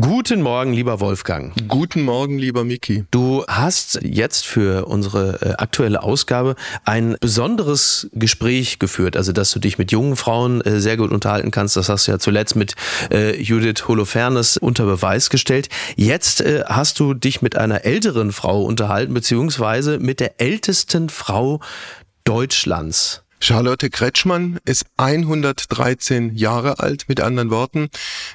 Guten 0.00 0.42
Morgen, 0.42 0.74
lieber 0.74 1.00
Wolfgang. 1.00 1.52
Guten 1.66 2.02
Morgen, 2.02 2.38
lieber 2.38 2.62
Miki. 2.62 3.04
Du 3.10 3.44
hast 3.48 3.98
jetzt 4.02 4.46
für 4.46 4.86
unsere 4.86 5.40
äh, 5.40 5.54
aktuelle 5.56 6.02
Ausgabe 6.02 6.54
ein 6.84 7.16
besonderes 7.20 8.08
Gespräch 8.12 8.78
geführt, 8.78 9.16
also 9.16 9.32
dass 9.32 9.50
du 9.50 9.58
dich 9.58 9.76
mit 9.76 9.90
jungen 9.90 10.14
Frauen 10.14 10.60
äh, 10.60 10.78
sehr 10.78 10.96
gut 10.96 11.10
unterhalten 11.10 11.50
kannst. 11.50 11.76
Das 11.76 11.88
hast 11.88 12.06
du 12.06 12.12
ja 12.12 12.18
zuletzt 12.20 12.54
mit 12.54 12.74
äh, 13.10 13.40
Judith 13.42 13.88
Holofernes 13.88 14.56
unter 14.56 14.84
Beweis 14.84 15.30
gestellt. 15.30 15.68
Jetzt 15.96 16.44
hast 16.66 17.00
du 17.00 17.14
dich 17.14 17.42
mit 17.42 17.56
einer 17.56 17.84
älteren 17.84 18.30
Frau 18.30 18.62
unterhalten, 18.62 19.14
beziehungsweise 19.14 19.98
mit 19.98 20.20
der 20.20 20.40
ältesten 20.40 21.08
Frau 21.08 21.60
Deutschlands. 22.24 23.24
Charlotte 23.40 23.88
Kretschmann 23.90 24.58
ist 24.64 24.86
113 24.96 26.34
Jahre 26.34 26.80
alt, 26.80 27.08
mit 27.08 27.20
anderen 27.20 27.50
Worten. 27.50 27.88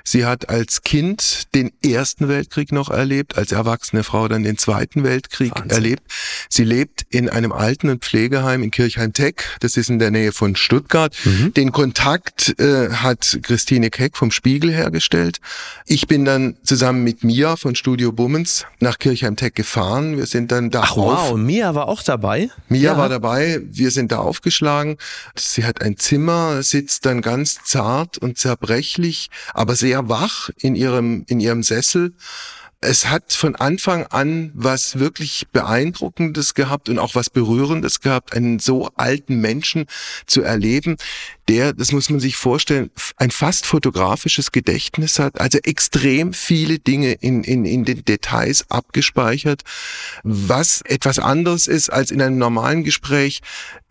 Sie 0.04 0.26
hat 0.26 0.50
als 0.50 0.82
Kind 0.84 1.54
den 1.54 1.72
Ersten 1.84 2.30
Weltkrieg 2.30 2.72
noch 2.72 2.90
erlebt, 2.90 3.38
als 3.38 3.52
erwachsene 3.52 4.04
Frau 4.04 4.28
dann 4.28 4.44
den 4.44 4.58
Zweiten 4.58 5.04
Weltkrieg 5.04 5.52
Wahnsinn. 5.56 5.72
erlebt. 5.72 6.04
Sie 6.50 6.64
lebt 6.64 7.06
in 7.10 7.30
einem 7.30 7.52
Alten- 7.52 7.90
und 7.90 8.04
Pflegeheim 8.04 8.64
in 8.64 8.72
Kirchheim-Teck, 8.72 9.58
das 9.60 9.78
ist 9.78 9.90
in 9.90 10.00
der 10.00 10.12
Nähe 10.12 10.32
von 10.32 10.56
Stuttgart. 10.56 11.16
Mhm. 11.26 11.54
Den 11.54 11.72
Kontakt 11.72 12.58
äh, 12.60 12.90
hat 12.90 13.40
Christine 13.44 13.90
Keck 13.90 14.16
vom 14.16 14.32
Spiegel 14.32 14.72
hergestellt. 14.72 15.40
Ich 15.86 16.08
bin 16.08 16.24
dann 16.26 16.56
zusammen 16.64 17.04
mit 17.04 17.24
Mia 17.24 17.56
von 17.58 17.76
Studio 17.76 18.12
Bummens 18.12 18.66
nach 18.80 19.00
Kirchheim-Teck 19.00 19.56
gefahren. 19.56 20.18
Wir 20.18 20.26
sind 20.28 20.52
dann 20.52 20.70
da 20.70 20.82
Ach, 20.84 20.98
auf. 20.98 21.32
Wow, 21.32 21.38
Mia 21.38 21.76
war 21.76 21.88
auch 21.88 22.04
dabei? 22.04 22.50
Mia 22.70 22.94
ja. 22.94 22.98
war 22.98 23.10
dabei. 23.10 23.62
Wir 23.70 23.92
sind 23.92 24.12
da 24.12 24.20
aufgeschlagen 24.20 24.93
Sie 25.36 25.66
hat 25.66 25.82
ein 25.82 25.98
Zimmer, 25.98 26.64
sitzt 26.64 27.06
dann 27.06 27.22
ganz 27.22 27.64
zart 27.64 28.18
und 28.18 28.38
zerbrechlich, 28.38 29.30
aber 29.54 29.76
sehr 29.76 30.10
wach 30.10 30.50
in 30.58 30.76
ihrem, 30.76 31.26
in 31.28 31.40
ihrem 31.40 31.64
Sessel 31.64 32.14
es 32.84 33.08
hat 33.10 33.34
von 33.34 33.56
Anfang 33.56 34.06
an 34.08 34.52
was 34.54 35.00
wirklich 35.00 35.48
Beeindruckendes 35.52 36.54
gehabt 36.54 36.90
und 36.90 37.00
auch 37.00 37.16
was 37.16 37.30
Berührendes 37.30 38.02
gehabt, 38.02 38.34
einen 38.34 38.60
so 38.60 38.90
alten 38.96 39.38
Menschen 39.42 39.86
zu 40.26 40.42
erleben, 40.42 40.98
der, 41.48 41.74
das 41.74 41.92
muss 41.92 42.10
man 42.10 42.20
sich 42.20 42.36
vorstellen, 42.36 42.90
ein 43.18 43.32
fast 43.32 43.66
fotografisches 43.66 44.52
Gedächtnis 44.52 45.20
hat, 45.20 45.42
also 45.42 45.58
extrem 45.64 46.34
viele 46.34 46.80
Dinge 46.80 47.14
in, 47.14 47.44
in, 47.44 47.66
in 47.66 47.86
den 47.86 48.06
Details 48.06 48.66
abgespeichert, 48.70 49.64
was 50.24 50.82
etwas 50.86 51.20
anderes 51.20 51.68
ist 51.68 51.90
als 51.92 52.12
in 52.12 52.22
einem 52.22 52.38
normalen 52.38 52.84
Gespräch. 52.84 53.42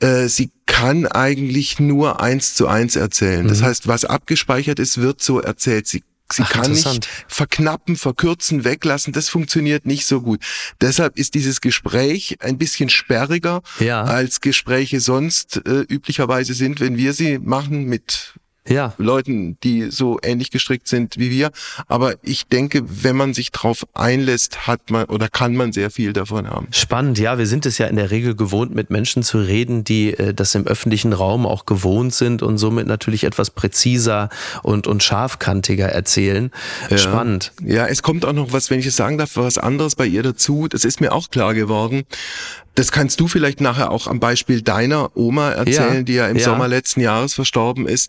Äh, 0.01 0.29
sie 0.29 0.51
kann 0.67 1.07
eigentlich 1.07 1.79
nur 1.81 2.21
eins 2.21 2.55
zu 2.55 2.67
eins 2.69 2.97
erzählen. 2.97 3.47
Das 3.47 3.61
mhm. 3.61 3.65
heißt, 3.65 3.89
was 3.89 4.05
abgespeichert 4.05 4.79
ist, 4.79 4.99
wird 4.99 5.23
so 5.23 5.41
erzählt. 5.41 5.87
Sie 5.87 6.03
Sie 6.33 6.43
Ach, 6.43 6.51
kann 6.51 6.73
nicht 6.73 7.09
verknappen, 7.29 7.97
verkürzen, 7.97 8.65
weglassen. 8.65 9.13
Das 9.13 9.29
funktioniert 9.29 9.87
nicht 9.87 10.07
so 10.07 10.21
gut. 10.23 10.43
Deshalb 10.81 11.19
ist 11.19 11.35
dieses 11.35 11.61
Gespräch 11.61 12.39
ein 12.41 12.59
bisschen 12.59 12.89
sperriger, 12.89 13.63
ja. 13.79 14.03
als 14.03 14.41
Gespräche 14.41 15.01
sonst 15.01 15.63
äh, 15.67 15.81
üblicherweise 15.89 16.55
sind, 16.55 16.81
wenn 16.81 16.97
wir 16.97 17.13
sie 17.13 17.39
machen 17.39 17.85
mit 17.85 18.35
ja. 18.69 18.95
Leuten, 18.99 19.59
die 19.63 19.91
so 19.91 20.19
ähnlich 20.23 20.51
gestrickt 20.51 20.87
sind 20.87 21.19
wie 21.19 21.31
wir. 21.31 21.51
Aber 21.89 22.15
ich 22.23 22.47
denke, 22.47 22.83
wenn 22.87 23.17
man 23.17 23.35
sich 23.35 23.51
drauf 23.51 23.85
einlässt, 23.93 24.67
hat 24.67 24.91
man 24.91 25.07
oder 25.07 25.29
kann 25.29 25.57
man 25.57 25.73
sehr 25.73 25.91
viel 25.91 26.13
davon 26.13 26.49
haben. 26.49 26.69
Spannend, 26.71 27.19
ja. 27.19 27.39
Wir 27.39 27.47
sind 27.47 27.67
es 27.67 27.79
ja 27.79 27.87
in 27.87 27.97
der 27.97 28.11
Regel 28.11 28.37
gewohnt, 28.37 28.75
mit 28.75 28.91
Menschen 28.91 29.23
zu 29.23 29.39
reden, 29.39 29.85
die 29.85 30.15
äh, 30.15 30.33
das 30.33 30.55
im 30.55 30.67
öffentlichen 30.67 31.13
Raum 31.13 31.45
auch 31.45 31.67
gewohnt 31.67 32.15
sind 32.15 32.43
und 32.43 32.59
somit 32.59 32.87
natürlich 32.87 33.25
etwas 33.25 33.51
präziser 33.51 34.29
und, 34.63 34.87
und 34.87 35.03
scharfkantiger 35.03 35.89
erzählen. 35.89 36.51
Ja. 36.89 36.99
Spannend. 36.99 37.53
Ja, 37.65 37.87
es 37.87 38.03
kommt 38.03 38.25
auch 38.25 38.33
noch 38.33 38.53
was, 38.53 38.71
wenn 38.71 38.79
ich 38.79 38.87
es 38.87 38.97
sagen 38.97 39.19
darf, 39.19 39.37
was 39.37 39.59
anderes 39.59 39.97
bei 39.97 40.07
ihr 40.07 40.23
dazu. 40.23 40.69
Das 40.69 40.85
ist 40.85 41.01
mir 41.01 41.13
auch 41.13 41.31
klar 41.31 41.55
geworden. 41.55 42.05
Das 42.75 42.91
kannst 42.91 43.21
du 43.21 43.29
vielleicht 43.29 43.61
nachher 43.61 43.91
auch 43.91 44.07
am 44.07 44.21
Beispiel 44.21 44.63
deiner 44.63 45.15
Oma 45.17 45.51
erzählen, 45.51 45.97
ja, 45.97 46.03
die 46.03 46.15
ja 46.15 46.29
im 46.29 46.39
ja. 46.39 46.45
Sommer 46.45 46.69
letzten 46.69 47.01
Jahres 47.01 47.35
verstorben 47.35 47.87
ist. 47.87 48.09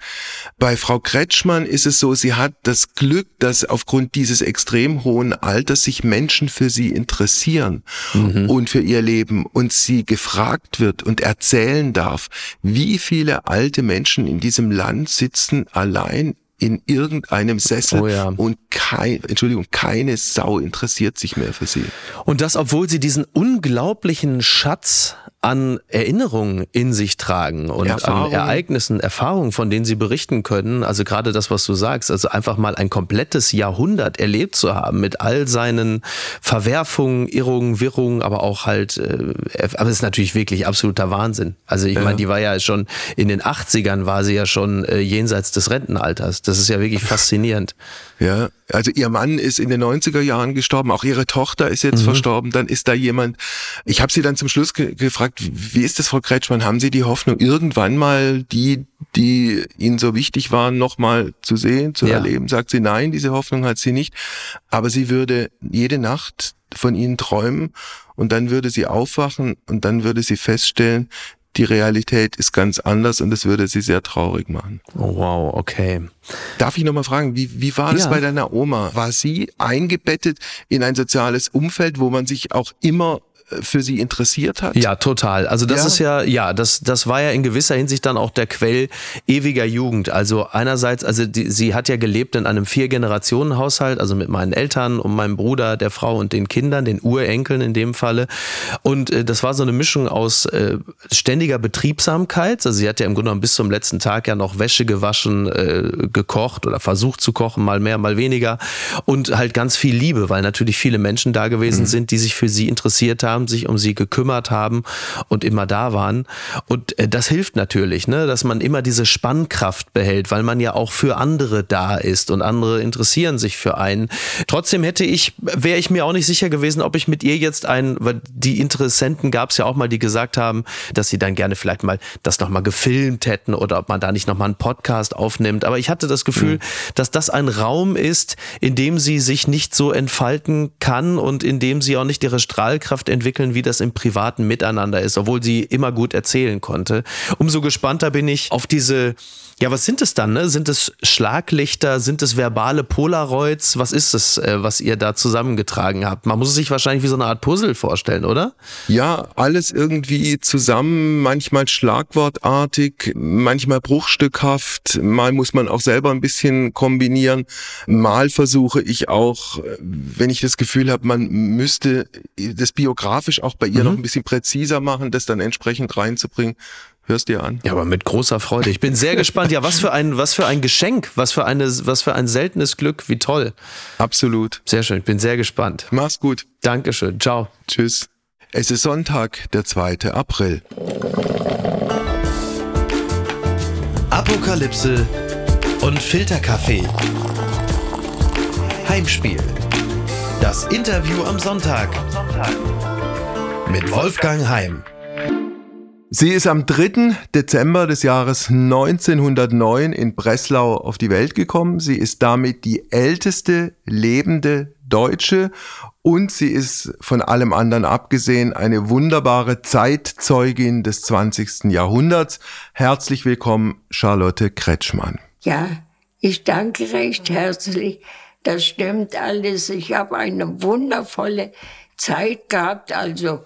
Bei 0.58 0.78
Frau 0.78 1.00
Kretschmann 1.00 1.66
ist 1.66 1.86
es 1.86 2.00
so, 2.00 2.16
sie 2.16 2.34
hat 2.34 2.54
das 2.64 2.94
Glück, 2.94 3.28
dass 3.40 3.66
aufgrund 3.66 4.16
dieses 4.16 4.42
extrem 4.42 5.04
hohen 5.04 5.34
Alters 5.34 5.84
sich 5.84 6.04
Menschen 6.04 6.48
für 6.50 6.70
sie 6.70 6.90
interessieren 6.90 7.84
mhm. 8.14 8.50
und 8.50 8.70
für 8.70 8.82
ihr 8.82 9.02
Leben 9.02 9.46
und 9.46 9.74
sie 9.74 10.06
gefragt 10.06 10.80
wird 10.80 11.04
und 11.04 11.22
erzählen 11.22 11.92
darf, 11.92 12.30
wie 12.62 12.98
viele 12.98 13.48
alte 13.48 13.84
Menschen 13.84 14.28
in 14.28 14.40
diesem 14.40 14.72
Land 14.72 15.10
sitzen 15.10 15.66
allein 15.72 16.36
in 16.60 16.82
irgendeinem 16.86 17.60
Sessel 17.60 18.02
oh 18.02 18.08
ja. 18.08 18.30
und 18.30 18.58
kein, 18.70 19.24
Entschuldigung, 19.24 19.66
keine 19.72 20.18
Sau 20.18 20.60
interessiert 20.60 21.18
sich 21.18 21.36
mehr 21.36 21.54
für 21.54 21.66
sie. 21.66 21.86
Und 22.26 22.42
das, 22.42 22.56
obwohl 22.56 22.90
sie 22.90 23.00
diesen 23.00 23.26
unglaublichen 23.26 24.42
Schatz 24.42 25.16
an 25.44 25.80
Erinnerungen 25.90 26.66
in 26.72 26.94
sich 26.94 27.18
tragen 27.18 27.70
und 27.70 27.88
Erfahrung. 27.88 28.28
an 28.28 28.32
Ereignissen, 28.32 29.02
Erfahrungen, 29.02 29.52
von 29.52 29.70
denen 29.70 29.84
sie 29.84 29.96
berichten 29.96 30.42
können. 30.42 30.86
Also 30.86 31.04
gerade 31.04 31.34
das, 31.34 31.52
was 31.52 31.66
du 31.66 31.74
sagst, 31.74 32.10
also 32.12 32.30
einfach 32.30 32.56
mal 32.56 32.76
ein 32.76 32.90
komplettes 32.90 33.52
Jahrhundert 33.52 34.22
erlebt 34.22 34.56
zu 34.56 34.74
haben 34.74 35.02
mit 35.02 35.20
all 35.20 35.50
seinen 35.50 36.02
Verwerfungen, 36.42 37.28
Irrungen, 37.28 37.82
Wirrungen, 37.82 38.22
aber 38.22 38.42
auch 38.42 38.66
halt, 38.66 38.98
äh, 38.98 39.34
aber 39.78 39.90
es 39.90 39.98
ist 39.98 40.02
natürlich 40.02 40.34
wirklich 40.34 40.66
absoluter 40.66 41.12
Wahnsinn. 41.12 41.56
Also 41.66 41.88
ich 41.88 41.96
ja. 41.96 42.02
meine, 42.02 42.16
die 42.16 42.30
war 42.30 42.40
ja 42.40 42.58
schon 42.62 42.88
in 43.18 43.28
den 43.28 43.42
80ern 43.42 44.06
war 44.06 44.24
sie 44.24 44.36
ja 44.36 44.46
schon 44.46 44.86
äh, 44.86 45.00
jenseits 45.00 45.52
des 45.52 45.70
Rentenalters. 45.70 46.42
Das 46.42 46.58
ist 46.58 46.70
ja 46.70 46.80
wirklich 46.80 47.04
faszinierend. 47.04 47.76
Ja, 48.20 48.48
also 48.72 48.92
ihr 48.96 49.10
Mann 49.10 49.40
ist 49.40 49.60
in 49.60 49.68
den 49.68 49.84
90er 49.84 50.22
Jahren 50.22 50.56
gestorben, 50.56 50.92
auch 50.92 51.04
ihre 51.04 51.26
Tochter 51.26 51.68
ist 51.68 51.84
jetzt 51.84 52.02
mhm. 52.02 52.06
verstorben, 52.06 52.52
dann 52.52 52.68
ist 52.68 52.88
da 52.88 52.94
jemand. 52.94 53.36
Ich 53.84 54.02
habe 54.02 54.14
sie 54.14 54.22
dann 54.22 54.38
zum 54.38 54.48
Schluss 54.48 54.74
ge 54.74 54.96
gefragt, 55.36 55.74
wie 55.74 55.82
ist 55.82 56.00
das, 56.00 56.08
Frau 56.08 56.22
Kretschmann? 56.22 56.64
Haben 56.64 56.80
Sie 56.80 56.92
die 56.92 57.04
Hoffnung, 57.04 57.40
irgendwann 57.40 57.98
mal 57.98 58.44
die, 58.44 58.86
die 59.16 59.66
Ihnen 59.78 60.00
so 60.00 60.16
wichtig 60.16 60.52
waren, 60.52 60.78
nochmal 60.78 61.34
zu 61.42 61.56
sehen, 61.56 61.96
zu 61.96 62.08
ja. 62.08 62.16
erleben? 62.16 62.48
Sagt 62.48 62.70
sie, 62.70 62.80
nein, 62.80 63.12
diese 63.12 63.32
Hoffnung 63.32 63.66
hat 63.66 63.78
sie 63.78 63.92
nicht. 63.92 64.14
Aber 64.70 64.90
sie 64.90 65.10
würde 65.10 65.52
jede 65.62 65.98
Nacht 65.98 66.56
von 66.74 66.96
ihnen 66.96 67.18
träumen 67.18 67.74
und 68.16 68.32
dann 68.32 68.50
würde 68.50 68.70
sie 68.70 68.88
aufwachen 68.88 69.58
und 69.68 69.86
dann 69.86 70.04
würde 70.04 70.24
sie 70.24 70.38
feststellen, 70.38 71.10
die 71.56 71.64
Realität 71.66 72.36
ist 72.36 72.52
ganz 72.52 72.80
anders 72.80 73.22
und 73.22 73.30
das 73.30 73.46
würde 73.46 73.68
sie 73.68 73.82
sehr 73.82 74.02
traurig 74.02 74.50
machen. 74.50 74.82
Oh, 74.96 75.16
wow, 75.16 75.54
okay. 75.54 76.02
Darf 76.58 76.78
ich 76.78 76.84
nochmal 76.84 77.04
fragen, 77.04 77.36
wie, 77.36 77.62
wie 77.62 77.78
war 77.78 77.94
das 77.94 78.06
ja. 78.06 78.10
bei 78.10 78.20
deiner 78.20 78.54
Oma? 78.54 78.90
War 78.96 79.12
sie 79.12 79.52
eingebettet 79.60 80.40
in 80.68 80.82
ein 80.82 80.96
soziales 80.96 81.50
Umfeld, 81.50 82.00
wo 82.00 82.10
man 82.10 82.26
sich 82.26 82.54
auch 82.54 82.72
immer 82.82 83.22
für 83.62 83.82
sie 83.82 84.00
interessiert 84.00 84.62
hat? 84.62 84.76
Ja, 84.76 84.96
total. 84.96 85.48
Also 85.48 85.66
das 85.66 85.82
ja. 85.82 85.88
ist 85.88 86.00
ja, 86.00 86.24
ja, 86.24 86.54
das, 86.54 86.82
das 86.82 87.08
war 87.08 87.22
ja 87.22 87.32
in 87.32 87.44
gewisser 87.44 87.76
Hinsicht 87.76 88.06
dann 88.06 88.18
auch 88.18 88.32
der 88.32 88.48
Quell 88.48 88.90
ewiger 89.28 89.66
Jugend. 89.66 90.10
Also 90.10 90.48
einerseits, 90.50 91.04
also 91.04 91.26
die, 91.26 91.50
sie 91.50 91.74
hat 91.76 91.90
ja 91.90 91.98
gelebt 91.98 92.36
in 92.36 92.46
einem 92.46 92.66
Vier-Generationen-Haushalt, 92.66 94.00
also 94.00 94.16
mit 94.16 94.30
meinen 94.30 94.54
Eltern 94.54 95.00
und 95.00 95.16
meinem 95.16 95.38
Bruder, 95.38 95.78
der 95.78 95.90
Frau 95.90 96.18
und 96.18 96.34
den 96.34 96.48
Kindern, 96.48 96.86
den 96.86 97.00
Urenkeln 97.02 97.62
in 97.62 97.74
dem 97.74 97.94
Falle. 97.94 98.28
Und 98.82 99.12
äh, 99.12 99.24
das 99.24 99.44
war 99.44 99.54
so 99.54 99.64
eine 99.64 99.72
Mischung 99.72 100.08
aus 100.08 100.46
äh, 100.46 100.78
ständiger 101.12 101.60
Betriebsamkeit. 101.60 102.66
Also 102.66 102.78
sie 102.78 102.88
hat 102.88 103.00
ja 103.00 103.06
im 103.06 103.14
Grunde 103.14 103.30
genommen 103.30 103.42
bis 103.42 103.56
zum 103.56 103.72
letzten 103.72 104.00
Tag 104.00 104.28
ja 104.28 104.36
noch 104.36 104.60
Wäsche 104.60 104.86
gewaschen, 104.86 105.48
äh, 105.48 106.08
gekocht 106.12 106.66
oder 106.66 106.80
versucht 106.80 107.22
zu 107.22 107.34
kochen, 107.34 107.64
mal 107.64 107.80
mehr, 107.80 107.98
mal 107.98 108.18
weniger. 108.18 108.58
Und 109.06 109.36
halt 109.36 109.54
ganz 109.54 109.76
viel 109.76 109.96
Liebe, 109.96 110.30
weil 110.30 110.42
natürlich 110.42 110.78
viele 110.78 110.98
Menschen 110.98 111.34
da 111.34 111.48
gewesen 111.48 111.82
mhm. 111.82 111.88
sind, 111.88 112.12
die 112.12 112.18
sich 112.18 112.36
für 112.36 112.50
sie 112.50 112.68
interessiert 112.68 113.24
haben 113.24 113.43
haben, 113.44 113.48
sich 113.48 113.68
um 113.68 113.78
sie 113.78 113.94
gekümmert 113.94 114.52
haben 114.52 114.84
und 115.28 115.44
immer 115.44 115.66
da 115.66 115.94
waren. 115.94 116.26
Und 116.68 116.98
äh, 116.98 117.08
das 117.08 117.28
hilft 117.28 117.56
natürlich, 117.56 118.08
ne, 118.08 118.28
dass 118.28 118.44
man 118.44 118.62
immer 118.62 118.82
diese 118.82 119.06
Spannkraft 119.06 119.94
behält, 119.94 120.32
weil 120.32 120.44
man 120.44 120.60
ja 120.60 120.74
auch 120.74 120.92
für 120.92 121.18
andere 121.18 121.64
da 121.64 121.96
ist 121.96 122.32
und 122.32 122.42
andere 122.42 122.82
interessieren 122.82 123.38
sich 123.38 123.58
für 123.58 123.78
einen. 123.78 124.10
Trotzdem 124.48 124.84
hätte 124.84 125.04
ich, 125.04 125.34
wäre 125.38 125.78
ich 125.78 125.90
mir 125.90 126.06
auch 126.06 126.14
nicht 126.14 126.26
sicher 126.26 126.50
gewesen, 126.50 126.82
ob 126.82 126.96
ich 126.96 127.08
mit 127.08 127.24
ihr 127.24 127.38
jetzt 127.38 127.66
ein, 127.66 127.98
weil 128.00 128.22
die 128.30 128.60
Interessenten 128.60 129.32
gab 129.32 129.50
es 129.50 129.58
ja 129.58 129.66
auch 129.66 129.76
mal, 129.76 129.90
die 129.90 130.00
gesagt 130.00 130.38
haben, 130.38 130.64
dass 130.94 131.10
sie 131.10 131.20
dann 131.20 131.36
gerne 131.36 131.56
vielleicht 131.56 131.84
mal 131.84 132.00
das 132.24 132.40
nochmal 132.40 132.64
gefilmt 132.64 133.26
hätten 133.26 133.54
oder 133.54 133.80
ob 133.80 133.90
man 133.90 134.00
da 134.00 134.12
nicht 134.12 134.28
nochmal 134.28 134.48
einen 134.48 134.56
Podcast 134.56 135.16
aufnimmt. 135.16 135.66
Aber 135.66 135.78
ich 135.78 135.90
hatte 135.90 136.08
das 136.08 136.26
Gefühl, 136.26 136.56
mhm. 136.56 136.60
dass 136.96 137.12
das 137.12 137.30
ein 137.30 137.50
Raum 137.50 137.96
ist, 137.96 138.38
in 138.62 138.76
dem 138.76 139.00
sie 139.00 139.20
sich 139.20 139.48
nicht 139.48 139.76
so 139.76 139.92
entfalten 139.92 140.72
kann 140.80 141.18
und 141.18 141.44
in 141.44 141.60
dem 141.60 141.82
sie 141.82 141.98
auch 141.98 142.06
nicht 142.06 142.24
ihre 142.24 142.40
Strahlkraft 142.40 143.10
entwickelt 143.10 143.23
entwickeln, 143.24 143.54
wie 143.54 143.62
das 143.62 143.80
im 143.80 143.94
privaten 143.94 144.46
Miteinander 144.48 145.02
ist, 145.02 145.18
obwohl 145.18 145.42
sie 145.42 145.62
immer 145.62 145.92
gut 145.94 146.14
erzählen 146.14 146.60
konnte. 146.60 147.04
Umso 147.38 147.62
gespannter 147.62 148.12
bin 148.12 148.28
ich 148.28 148.52
auf 148.52 148.68
diese 148.68 149.16
Ja, 149.64 149.72
was 149.72 149.86
sind 149.86 150.02
es 150.02 150.14
dann? 150.14 150.34
Ne? 150.34 150.50
Sind 150.50 150.68
es 150.68 150.92
Schlaglichter? 151.04 152.02
Sind 152.02 152.22
es 152.22 152.36
verbale 152.36 152.84
Polaroids? 152.84 153.78
Was 153.78 153.94
ist 153.94 154.14
es, 154.14 154.38
äh, 154.38 154.62
was 154.62 154.82
ihr 154.82 154.98
da 154.98 155.16
zusammengetragen 155.16 156.06
habt? 156.06 156.26
Man 156.26 156.38
muss 156.38 156.50
es 156.50 156.56
sich 156.56 156.70
wahrscheinlich 156.70 157.02
wie 157.02 157.08
so 157.08 157.16
eine 157.16 157.24
Art 157.24 157.40
Puzzle 157.40 157.74
vorstellen, 157.74 158.26
oder? 158.26 158.56
Ja, 158.90 159.30
alles 159.38 159.72
irgendwie 159.72 160.38
zusammen, 160.38 161.22
manchmal 161.22 161.70
schlagwortartig, 161.70 163.14
manchmal 163.16 163.80
bruchstückhaft. 163.80 165.00
Mal 165.02 165.32
muss 165.32 165.54
man 165.54 165.70
auch 165.70 165.80
selber 165.80 166.12
ein 166.12 166.20
bisschen 166.20 166.74
kombinieren. 166.74 167.46
Mal 167.88 168.30
versuche 168.30 168.82
ich 168.82 169.08
auch, 169.08 169.64
wenn 169.80 170.30
ich 170.30 170.42
das 170.42 170.58
Gefühl 170.58 170.92
habe, 170.92 171.08
man 171.08 171.30
müsste 171.30 172.10
das 172.36 172.74
biografisch 172.74 173.42
auch 173.42 173.56
bei 173.56 173.68
ihr 173.68 173.80
mhm. 173.80 173.86
noch 173.86 173.94
ein 173.94 174.02
bisschen 174.02 174.26
präziser 174.26 174.82
machen, 174.82 175.10
das 175.10 175.26
dann 175.26 175.40
entsprechend 175.40 175.96
reinzubringen 175.96 176.56
hörst 177.06 177.28
dir 177.28 177.44
an. 177.44 177.60
Ja, 177.64 177.74
aber 177.74 177.86
mit 177.86 178.06
großer 178.06 178.40
Freude. 178.40 178.70
Ich 178.70 178.80
bin 178.80 178.96
sehr 178.96 179.16
gespannt. 179.16 179.52
Ja, 179.52 179.64
was 179.64 179.80
für 179.80 179.92
ein, 179.92 180.18
was 180.18 180.34
für 180.34 180.46
ein 180.46 180.62
Geschenk, 180.62 181.12
was 181.16 181.32
für 181.32 181.46
eine, 181.46 181.66
was 181.86 182.02
für 182.02 182.16
ein 182.16 182.28
seltenes 182.28 182.78
Glück. 182.78 183.08
Wie 183.08 183.20
toll. 183.20 183.54
Absolut. 183.98 184.62
Sehr 184.66 184.84
schön. 184.84 185.00
Ich 185.00 185.04
bin 185.04 185.20
sehr 185.20 185.38
gespannt. 185.38 185.88
Mach's 185.92 186.20
gut. 186.20 186.46
Dankeschön. 186.62 187.20
Ciao. 187.20 187.48
Tschüss. 187.68 188.10
Es 188.52 188.70
ist 188.70 188.84
Sonntag, 188.84 189.50
der 189.52 189.66
2. 189.66 190.12
April. 190.14 190.62
Apokalypse 194.12 195.08
und 195.82 196.00
Filterkaffee. 196.00 196.84
Heimspiel. 198.88 199.42
Das 200.40 200.66
Interview 200.66 201.24
am 201.24 201.40
Sonntag. 201.40 201.90
Mit 203.72 203.92
Wolfgang 203.92 204.48
Heim. 204.48 204.84
Sie 206.16 206.30
ist 206.30 206.46
am 206.46 206.68
3. 206.68 207.16
Dezember 207.34 207.88
des 207.88 208.04
Jahres 208.04 208.48
1909 208.52 209.94
in 209.94 210.14
Breslau 210.14 210.76
auf 210.76 211.00
die 211.00 211.10
Welt 211.10 211.34
gekommen. 211.34 211.80
Sie 211.80 211.98
ist 211.98 212.22
damit 212.22 212.66
die 212.66 212.92
älteste 212.92 213.74
lebende 213.86 214.76
Deutsche 214.88 215.50
und 216.04 216.32
sie 216.32 216.52
ist 216.52 216.94
von 217.02 217.24
allem 217.24 217.52
anderen 217.52 217.84
abgesehen 217.84 218.54
eine 218.54 218.92
wunderbare 218.92 219.64
Zeitzeugin 219.64 220.84
des 220.84 221.02
20. 221.02 221.72
Jahrhunderts. 221.72 222.40
Herzlich 222.74 223.26
willkommen, 223.26 223.82
Charlotte 223.90 224.52
Kretschmann. 224.52 225.20
Ja, 225.42 225.68
ich 226.20 226.44
danke 226.44 226.94
recht 226.94 227.32
herzlich. 227.32 228.02
Das 228.44 228.64
stimmt 228.64 229.20
alles. 229.20 229.72
Ich 229.72 229.94
habe 229.94 230.16
eine 230.16 230.62
wundervolle 230.62 231.54
Zeit 231.98 232.50
gehabt, 232.50 232.92
also 232.92 233.46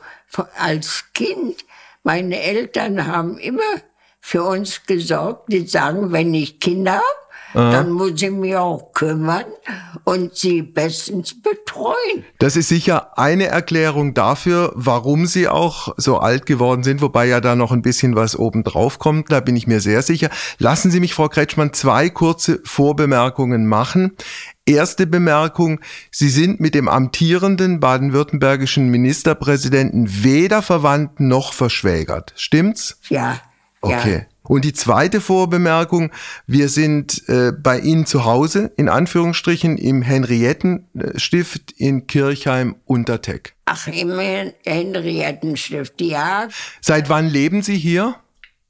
als 0.58 1.06
Kind 1.14 1.64
meine 2.08 2.42
Eltern 2.42 3.06
haben 3.06 3.38
immer 3.38 3.60
für 4.22 4.44
uns 4.44 4.86
gesorgt. 4.86 5.52
Die 5.52 5.68
sagen, 5.68 6.14
wenn 6.14 6.34
ich 6.34 6.62
Kinder 6.62 6.94
habe, 6.94 7.04
Aha. 7.54 7.72
dann 7.72 7.92
muss 7.92 8.22
ich 8.22 8.32
mich 8.32 8.56
auch 8.56 8.94
kümmern 8.94 9.44
und 10.06 10.34
sie 10.34 10.62
bestens 10.62 11.42
betreuen. 11.42 12.24
Das 12.40 12.56
ist 12.56 12.70
sicher 12.70 13.18
eine 13.18 13.48
Erklärung 13.48 14.14
dafür, 14.14 14.72
warum 14.74 15.26
sie 15.26 15.50
auch 15.50 15.94
so 15.98 16.20
alt 16.20 16.46
geworden 16.46 16.84
sind, 16.84 17.02
wobei 17.02 17.26
ja 17.26 17.42
da 17.42 17.58
noch 17.58 17.74
ein 17.74 17.82
bisschen 17.82 18.16
was 18.16 18.40
obendrauf 18.40 19.00
kommt, 19.00 19.30
da 19.30 19.42
bin 19.42 19.58
ich 19.58 19.68
mir 19.68 19.82
sehr 19.82 20.02
sicher. 20.02 20.30
Lassen 20.60 20.92
Sie 20.92 21.02
mich, 21.02 21.14
Frau 21.14 21.28
Kretschmann, 21.28 21.74
zwei 21.74 22.10
kurze 22.10 22.62
Vorbemerkungen 22.64 23.68
machen. 23.68 24.16
Erste 24.68 25.08
Bemerkung, 25.08 25.80
Sie 26.12 26.28
sind 26.28 26.60
mit 26.60 26.76
dem 26.76 26.90
amtierenden 26.90 27.80
baden-württembergischen 27.80 28.90
Ministerpräsidenten 28.90 30.24
weder 30.24 30.62
verwandt 30.62 31.22
noch 31.22 31.54
verschwägert. 31.54 32.34
Stimmt's? 32.36 33.00
Ja. 33.08 33.40
Okay. 33.80 34.18
Ja. 34.18 34.26
Und 34.44 34.66
die 34.66 34.74
zweite 34.74 35.22
Vorbemerkung, 35.22 36.12
wir 36.48 36.68
sind 36.68 37.24
äh, 37.30 37.52
bei 37.52 37.80
Ihnen 37.80 38.06
zu 38.06 38.26
Hause, 38.26 38.72
in 38.76 38.90
Anführungsstrichen, 38.90 39.78
im 39.78 40.02
Henriettenstift 40.02 41.74
in 41.78 42.08
Kirchheim-Unterteck. 42.08 43.56
Ach, 43.66 43.88
im 43.88 44.20
Henriettenstift, 44.64 46.02
ja. 46.02 46.48
Seit 46.82 47.10
wann 47.10 47.28
leben 47.28 47.62
Sie 47.62 47.78
hier? 47.78 48.16